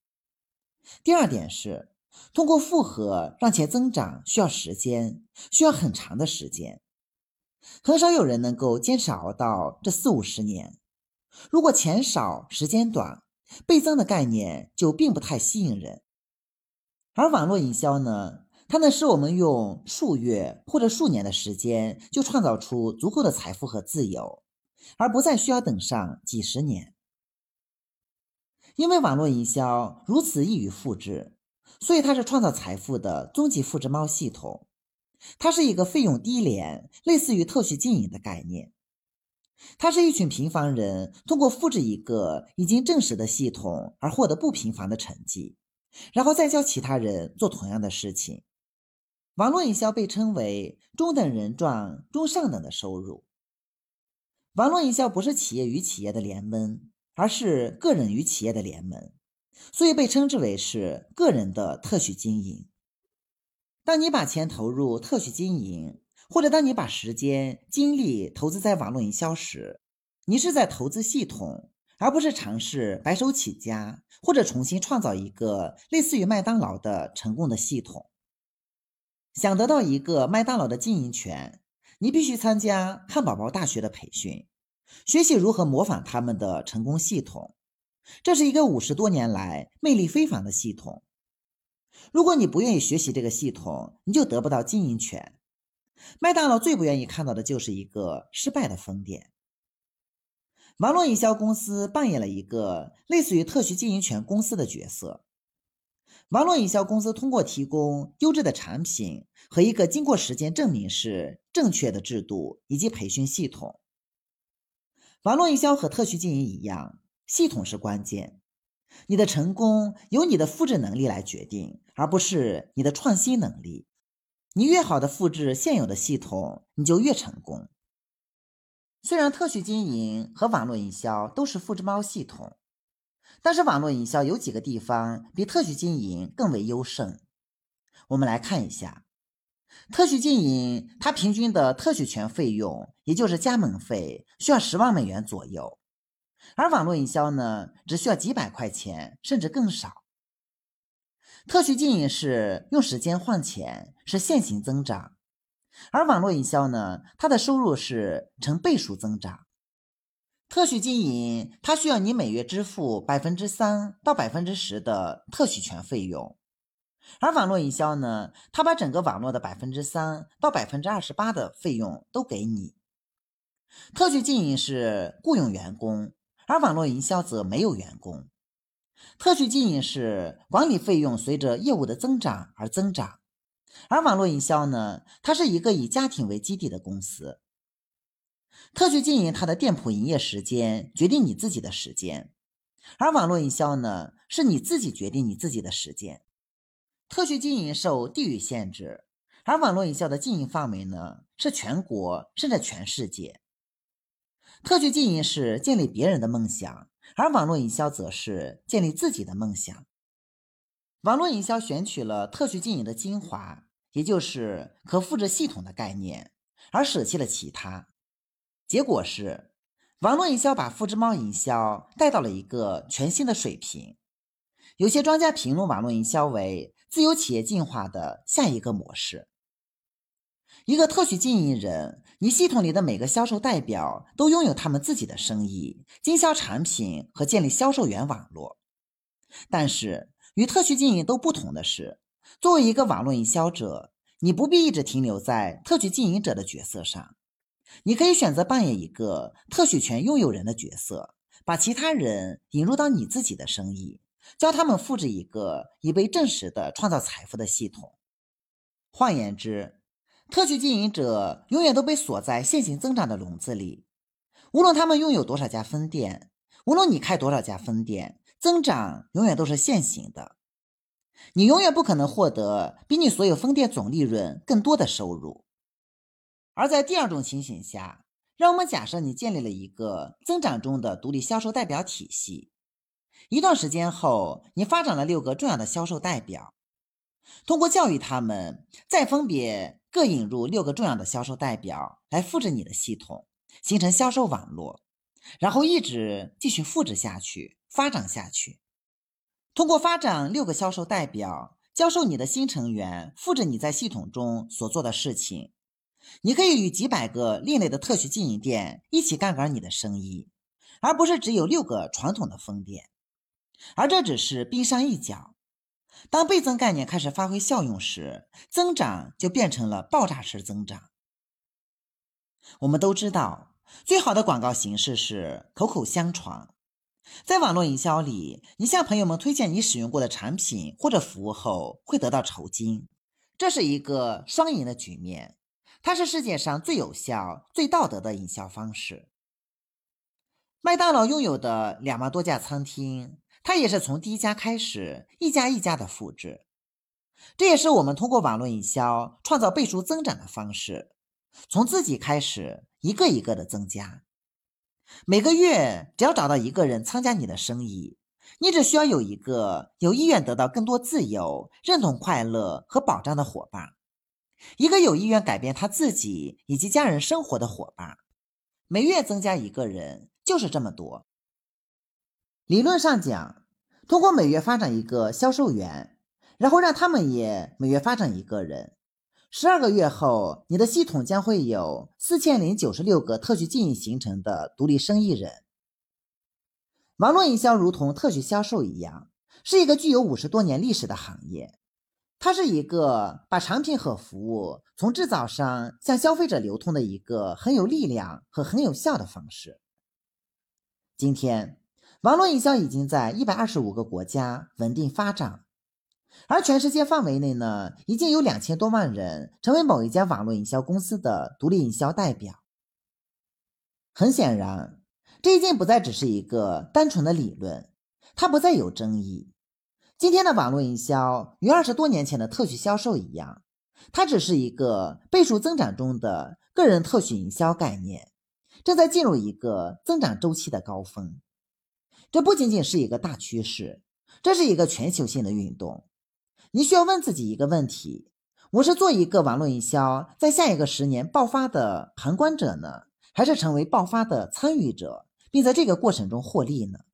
[1.04, 1.92] 第二点是。
[2.34, 6.80] 通过复合让钱增长需要时间，需要很长的时间，
[7.84, 10.80] 很少有人能够坚持熬到这四五十年。
[11.52, 13.22] 如果钱少、时间短，
[13.66, 16.02] 倍增的概念就并不太吸引人。
[17.14, 24.44] 而网络营销呢，它能使我们用数月或者数年的时间就创造出足够的财富和自由，
[24.98, 26.94] 而不再需要等上几十年。
[28.76, 31.32] 因为网络营销如此易于复制。
[31.82, 34.66] 所以它是创造财富的终极复制猫系统，
[35.38, 38.72] 它是一个费用低廉、类似于特许经营的概念。
[39.78, 45.56] 它是一群平凡人通过复制一个已经证实的系统而获得不平凡的成绩，
[46.14, 48.44] 然后再教其他人做同样的事情。
[49.36, 53.26] 网络营销被称为中等人赚中上等的收入。
[54.54, 56.80] 网络营销不是企业与企业的联盟，
[57.16, 59.12] 而是个人与企业的联盟。
[59.72, 62.68] 所以被称之为是个人的特许经营。
[63.84, 69.80] 当你把钱投入特许经营，或者当你把时间、精力投资在网络营销时，
[70.26, 78.10] 你是在投资系统，而不是尝试白手起家或者重新创造一个类似于麦当劳的成功的系统。
[79.34, 81.62] 想得到一个麦当劳的经营权，
[82.00, 84.48] 你必须参加汉堡包大学的培训，
[85.06, 87.56] 学习如何模仿他们的成功系统。
[88.24, 91.04] 这是一个五十多年来魅力非凡的系统。
[92.12, 95.35] 如果你不愿意学习这个系统，你就得不到经营权。
[96.20, 99.32] 麦当劳最不愿意看到的就是一个失败的分店。
[100.78, 105.24] 网络营销公司扮演了一个类似于特许经营权公司的角色。
[106.30, 113.80] 网络营销公司通过提供优质的产品和一个经过时间证明是正确的制度以及培训系统。
[115.24, 117.00] 网络营销和特许经营一样。
[117.28, 118.40] 系统是关键，
[119.08, 123.88] 你的成功由你的复制能力来决定，而不是你的创新能力。
[124.58, 127.68] 你越好的复制现有的系统，你就越成功。
[129.04, 132.56] 虽然特许经营和网络营销都是复制猫系统，
[133.42, 137.20] 但是网络营销有几个地方比特许经营更为优胜。
[138.08, 139.04] 我们来看一下，
[139.92, 145.78] 特许经营它平均的特许权费用，也就是加盟费，需要十万美元左右。
[146.56, 150.05] 而网络营销呢，只需要几百块钱，甚至更少。
[151.48, 155.12] 特许经营是用时间换钱，是线性增长；
[155.92, 159.46] 而网络营销呢，它的收入是成倍数增长。
[160.50, 166.38] 特许经营它需要你每月支付百分之三到百分之十的特许权费用，
[167.20, 172.76] 而网络营销呢，它把整个网络的百分之三到百分之二十八的费用都给你。
[173.94, 176.12] 特许经营是雇佣员工。
[176.48, 178.28] 而网络营销则没有员工，
[179.18, 183.20] 特许经营是管理费用随着业务的增长而增长，
[183.90, 187.40] 而网络营销呢，它是一个以家庭为基地的公司。
[188.74, 192.32] 特许经营它的店铺营业时间决定你自己的时间，
[192.98, 196.22] 而网络营销呢，是你自己决定你自己的时间。
[197.08, 199.04] 特许经营受地域限制，
[199.44, 203.42] 而网络营销的经营范围呢，是全国甚至全世界。
[204.64, 209.86] 特许经营是建立别人的梦想，而网络营销则是建立自己的梦想。
[211.02, 216.32] 网络营销选取了特许经营的精华，也就是可复制系统的概念，
[216.72, 217.88] 而舍弃了其他。
[218.68, 219.52] 结果是，
[220.00, 223.98] 网络营销把复制猫营销带到了一个全新的水平。
[224.78, 229.30] 有些专家评论网络营销为自由企业进化的下一个模式。
[230.66, 238.58] 一个特许经营人，你系统里的每个销售代表都拥有他们自己的生意、经销产品和建立销售员网络。
[239.48, 242.00] 但是与特许经营都不同的是，
[242.42, 243.92] 作为一个网络营销者，
[244.22, 247.16] 你不必一直停留在特许经营者的角色上，
[247.84, 251.14] 你可以选择扮演一个特许权拥有人的角色，
[251.46, 254.00] 把其他人引入到你自己的生意，
[254.40, 257.94] 教他们复制一个已被证实的创造财富的系统。
[258.90, 259.80] 换言之，
[260.30, 263.86] 特许经营者永远都被锁在线性增长的笼子里，
[264.52, 266.30] 无论他们拥有多少家分店，
[266.66, 270.36] 无论你开多少家分店，增长永远都是线性的。
[271.34, 275.46] 你永远不可能获得比你所有分店总利润更多的收入。
[276.54, 282.52] 而在第二种情形下，让我们假设你建立了一个增长中的独立销售代表体系，
[283.30, 286.54] 一段时间后，你发展了六个重要的销售代表，
[287.46, 289.80] 通过教育他们，再分别。
[289.96, 293.28] 各引入六个重要的销售代表来复制你的系统，
[293.62, 294.82] 形成销售网络，
[295.40, 298.60] 然后一直继续复制下去，发展下去。
[299.54, 305.54] 通过发展六个销售代表，教授你的新成员复制你在系统中所做的事情，
[306.24, 310.28] 你可以与几百个另类的特许经营店一起杠杆你的生意，
[310.82, 312.90] 而不是只有六个传统的分店。
[313.78, 315.35] 而这只是冰山一角。
[316.10, 320.90] 当倍增概念开始发挥效用时，增长就变成了爆炸式增长。
[322.60, 326.50] 我们都知道，最好的广告形式是口口相传。
[327.24, 332.88] 在网络营销里，你向朋友们推荐你使用过的产品或者服务后，会得到酬金，
[333.38, 335.38] 这是一个双赢的局面。
[335.82, 339.08] 它是世界上最有效、最道德的营销方式。
[340.62, 343.18] 麦当劳拥有的两万多家餐厅。
[343.46, 346.44] 它也是从第一家开始，一家一家的复制，
[347.38, 350.90] 这也是我们通过网络营销创造倍数增长的方式。
[351.48, 354.02] 从自己开始，一个一个的增加。
[355.06, 358.00] 每个月只要找到一个人参加你的生意，
[358.40, 363.76] 你只需要有一个有意愿得到更多自由、认同、快乐和保障的伙伴，
[364.58, 368.00] 一个有意愿改变他自己以及家人生活的伙伴。
[368.68, 371.06] 每月增加一个人，就是这么多。
[372.48, 373.44] 理论上讲，
[373.88, 375.98] 通过每月发展一个销售员，
[376.38, 378.78] 然后让他们也每月发展一个人，
[379.32, 385.44] 十二个月后，你的系统将会有四千零九十六个特许经营形成的独立生意人。
[386.98, 389.10] 网络营销如同特许销售一样，
[389.44, 391.58] 是一个具有五十多年历史的行业。
[392.20, 399.60] 它是一个把产品和服务从制造商向消费者流通的一个很有力量和很有效的方式。
[400.96, 401.60] 今天。
[402.06, 405.44] 网络营销已经在一百二十五个国家稳定发展，
[406.28, 412.36] 而全世界范围内呢，已经有两千多万人成为某一家网络营销公司的独立营销代表。
[413.92, 414.84] 很显然，
[415.24, 417.72] 这已经不再只是一个单纯的理论，
[418.16, 419.32] 它不再有争议。
[419.98, 423.42] 今天的网络营销与二十多年前的特许销售一样，
[423.92, 428.12] 它只是一个倍数增长中的个人特许营销概念，
[428.64, 431.20] 正在进入一个增长周期的高峰。
[432.16, 433.82] 这不仅仅是一个大趋势，
[434.24, 435.86] 这是一个全球性的运动。
[436.52, 438.10] 你需要问自己一个问题：
[438.52, 442.84] 我是做一个网络营销在下一个十年爆发的旁观者呢，
[443.14, 446.86] 还是成为爆发的参与者，并在这个过程中获利呢？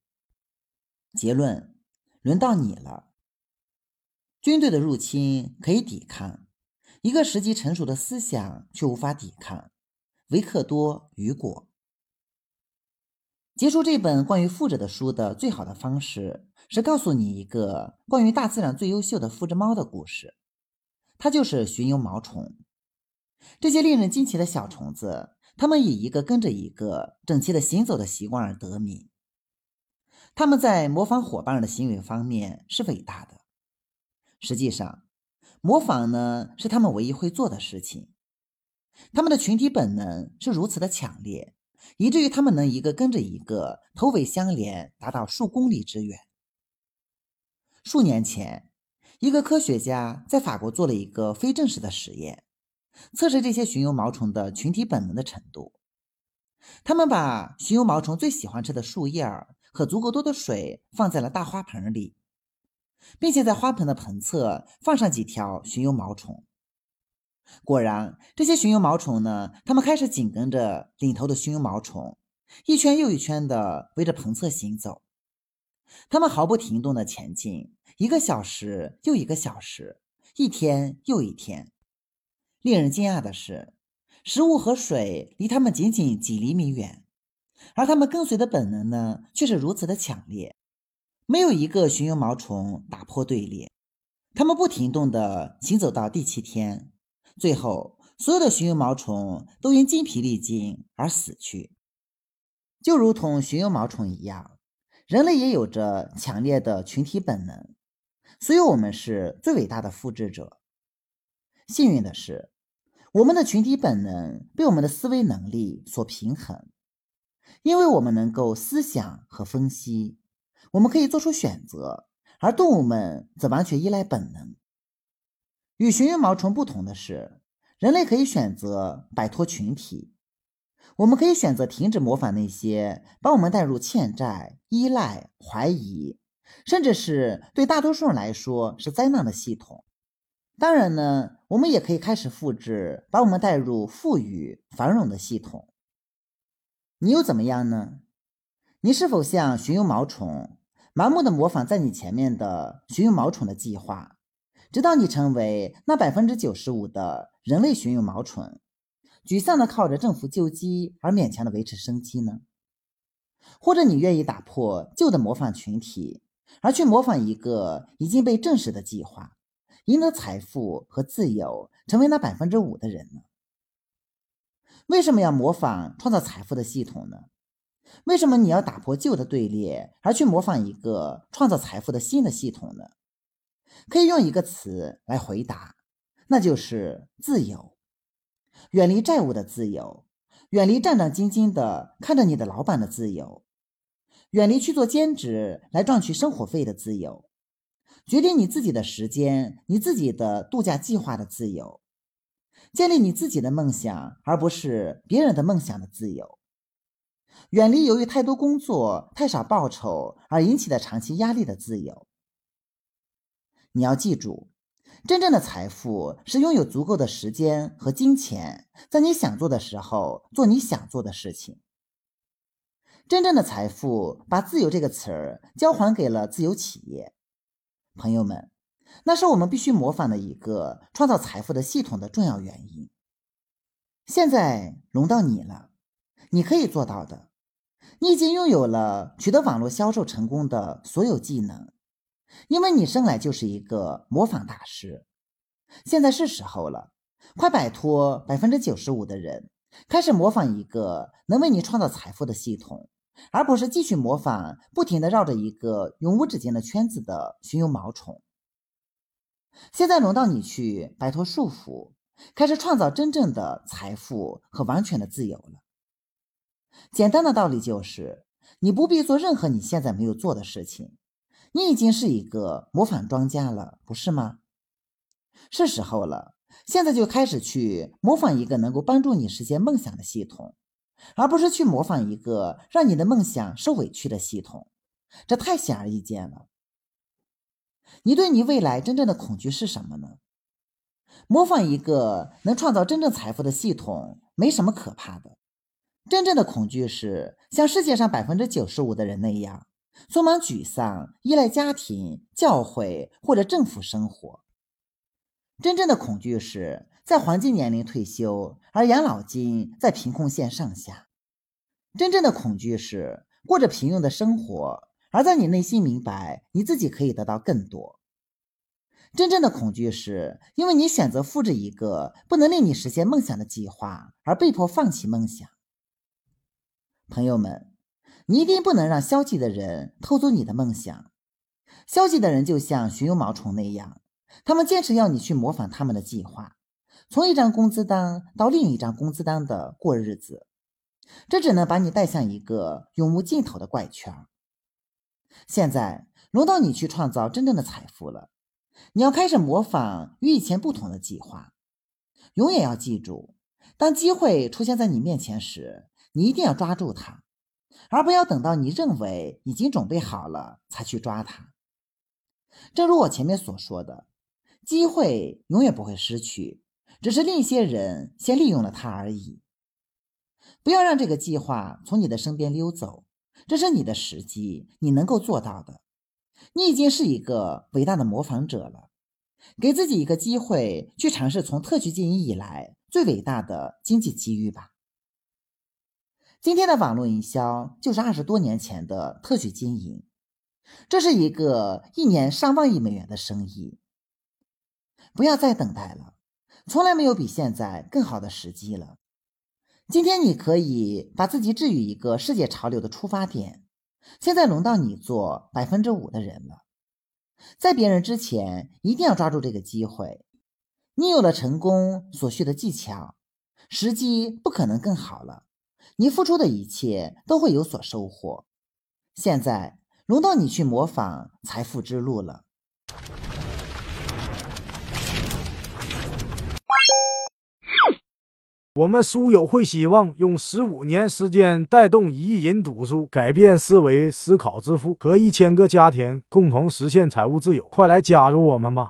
[1.13, 1.75] 结论：
[2.23, 3.11] 轮到你了。
[4.41, 6.47] 军队的入侵可以抵抗，
[7.03, 9.69] 一个时机成熟的思想却无法抵抗。
[10.29, 11.67] 维克多·雨果。
[13.61, 20.33] 结束这本关于复制的书的最好的方式是告诉你一个关于大自然最优秀的复制猫的故事，
[21.19, 22.57] 它就是巡游毛虫。
[23.59, 29.09] 这些令人惊奇的小虫子，它们以一个跟着一个整齐的行走的习惯而得名。
[30.33, 33.41] 他们在模仿伙伴的行为方面是伟大的。
[34.39, 35.03] 实际上，
[35.61, 38.11] 模仿呢是他们唯一会做的事情。
[39.13, 41.53] 他们的群体本能是如此的强烈。
[41.97, 46.19] 以至于他们能一个跟着一个头尾相连，达到数公里之远。
[47.83, 48.69] 数年前，
[49.19, 52.43] 一个科学家在法国做了一个非正式的实验，
[53.13, 55.73] 测试这些巡游毛虫的群体本能的程度。
[56.83, 59.25] 他们把寻幽毛虫最喜欢吃的树叶
[59.73, 62.15] 和足够多的水放在了大花盆里，
[63.17, 66.45] 并且在花盆的盆侧放上几条寻幽毛虫。
[67.63, 72.17] 果然，这些巡游毛虫呢，它们开始紧跟着领头的巡游毛虫，
[72.65, 75.01] 一圈又一圈的围着盆侧行走。
[76.09, 79.99] 它们毫不停顿地前进，一个小时又一个小时，
[80.37, 81.71] 一天又一天。
[82.61, 83.73] 令人惊讶的是，
[84.23, 87.03] 食物和水离它们仅仅几厘米远，
[87.75, 90.55] 而它们跟随的本能呢，却是如此的强烈。
[91.25, 93.69] 没有一个巡游毛虫打破队列，
[94.33, 96.91] 它们不停动地行走到第七天。
[97.39, 101.71] 最后，所有的寻幽毛虫都因精疲力尽而死去。
[102.81, 104.57] 就如同寻幽毛虫一样，
[105.07, 107.75] 人类也有着强烈的群体本能，
[108.39, 110.59] 所以我们是最伟大的复制者。
[111.67, 112.49] 幸运的是，
[113.13, 116.67] 我们的群体本能被我们的思维能力所平衡，
[117.63, 120.17] 因为我们能够思想和分析，
[120.71, 122.07] 我们可以做出选择，
[122.39, 124.55] 而动物们则完全依赖本能。
[125.81, 127.41] 与寻幽毛虫不同的是，
[127.79, 130.13] 人类可以选择摆脱群体。
[130.97, 136.19] 我们可以选择停止模仿那些把我们带入欠债、依赖、怀疑，
[136.67, 139.83] 甚至是对大多数人来说是灾难的系统。
[140.59, 145.73] 当然呢，我们也可以开始复制把我们带入富裕、繁荣的系统。
[146.99, 148.01] 你又怎么样呢？
[148.81, 150.59] 你是否像寻幽毛虫，
[150.93, 154.17] 盲目的模仿在你前面的寻幽毛虫的计划？
[154.71, 158.59] 直到你成为那百分之九十五的人类寻幽毛虫，
[159.25, 162.39] 沮丧的靠着政府救济而勉强的维持生机呢？
[163.59, 166.21] 或者你愿意打破旧的模仿群体，
[166.61, 169.35] 而去模仿一个已经被证实的计划，
[169.85, 173.21] 赢得财富和自由，成为那百分之五的人呢？
[174.87, 177.17] 为什么要模仿创造财富的系统呢？
[178.05, 182.85] 为什么你要打破旧的队列，而去模仿一个创造财富的新的系统呢？
[183.89, 185.75] 可以用一个词来回答，
[186.27, 187.77] 那就是自由。
[188.71, 190.05] 远离债务的自由，
[190.51, 193.43] 远离战战兢兢的看着你的老板的自由，
[194.31, 197.29] 远离去做兼职来赚取生活费的自由，
[198.05, 201.81] 决定你自己的时间、你自己的度假计划的自由，
[202.73, 206.37] 建立你自己的梦想而不是别人的梦想的自由，
[207.49, 212.07] 远离由于太多工作、太少报酬而引起的长期压力的自由。
[213.73, 214.49] 你要记住，
[215.07, 221.59] 真正的财富是拥有足够的时间和金钱，在你想做的时候做你想做的事情。
[223.07, 227.13] 真正的财富把“自由”这个词儿交还给了自由企业。
[227.95, 228.49] 朋友们，
[229.03, 232.89] 那是我们必须模仿的一个创造财富的系统的重要原因。
[234.05, 235.71] 现在轮到你了，
[236.29, 237.29] 你可以做到的。
[237.99, 241.71] 你已经拥有了取得网络销售成功的所有技能。
[242.47, 245.05] 因为你生来就是一个模仿大师，
[245.85, 246.91] 现在是时候了，
[247.37, 249.49] 快摆脱百分之九十五的人，
[249.87, 252.89] 开始模仿一个能为你创造财富的系统，
[253.31, 258.21] 而不是继续模仿不停的绕着一个永无止境的圈子的寻幽毛虫。
[259.73, 261.91] 现在轮到你去摆脱束缚，
[262.33, 265.61] 开始创造真正的财富和完全的自由了。
[266.91, 268.23] 简单的道理就是，
[268.59, 270.97] 你不必做任何你现在没有做的事情。
[271.53, 274.39] 你已经是一个模仿庄家了，不是吗？
[275.49, 280.55] 是时候了，现在就开始去模仿一个能够帮助你实现梦想的系统，
[281.15, 284.67] 而不是去模仿一个让你的梦想受委屈的系统。
[285.27, 286.47] 这太显而易见了。
[288.03, 290.19] 你对你未来真正的恐惧是什么呢？
[291.27, 295.37] 模仿一个能创造真正财富的系统没什么可怕的，
[296.09, 299.67] 真正的恐惧是像世界上百分之九十五的人那样，
[300.09, 304.43] 充满沮丧，依赖家庭、教会或者政府生活。
[305.61, 311.07] 真正的恐惧是在黄金年龄退休，而养老金在贫困线上下。
[311.97, 314.89] 真正的恐惧是过着平庸的生活。
[315.13, 317.99] 而在你内心明白，你自己可以得到更多。
[319.13, 325.45] 真正的恐惧是因为你选择复制一个不能令你实现梦想的计划，而被迫放弃梦想。
[327.09, 327.70] 朋友们，
[328.31, 331.11] 你一定不能让消极的人偷走你的梦想。
[331.85, 333.99] 消极的人就像寻有毛虫那样，
[334.45, 336.55] 他们坚持要你去模仿他们的计划，
[337.09, 340.47] 从一张工资单到另一张工资单的过日子，
[341.27, 344.13] 这只能把你带向一个永无尽头的怪圈。
[345.45, 348.29] 现在轮到你去创造真正的财富了。
[348.93, 351.51] 你要开始模仿与以前不同的计划。
[352.35, 353.35] 永远要记住，
[353.75, 357.23] 当机会出现在你面前时，你一定要抓住它，
[357.91, 361.53] 而不要等到你认为已经准备好了才去抓它。
[362.73, 364.07] 正如我前面所说的，
[364.65, 366.61] 机会永远不会失去，
[367.01, 369.41] 只是另一些人先利用了它而已。
[370.63, 373.03] 不要让这个计划从你的身边溜走。
[373.47, 375.81] 这是你的时机，你能够做到的。
[376.53, 378.89] 你已经是一个伟大的模仿者了。
[379.59, 384.70] 给自己一个机会，去尝试从特许经营以来最伟大的经济机遇吧。
[386.41, 390.01] 今天的网络营销就是二十多年前的特许经营，
[390.89, 393.77] 这是一个一年上万亿美元的生意。
[395.13, 396.15] 不要再等待了，
[396.65, 398.97] 从来没有比现在更好的时机了。
[399.87, 403.63] 今天你可以把自己置于一个世界潮流的出发点。
[404.19, 406.63] 现在轮到你做百分之五的人了，
[407.59, 410.25] 在别人之前一定要抓住这个机会。
[410.95, 413.13] 你有了成功所需的技巧，
[413.69, 415.43] 时机不可能更好了。
[416.01, 418.45] 你付出的一切都会有所收获。
[419.13, 422.41] 现在轮到你去模仿财富之路了。
[428.73, 437.63] 我们书友会希望用十五年时间带动一亿人读书，改变思维，思考致富，和一千个家庭共同实现财务自由。
[437.65, 438.89] 快来加入我们吧！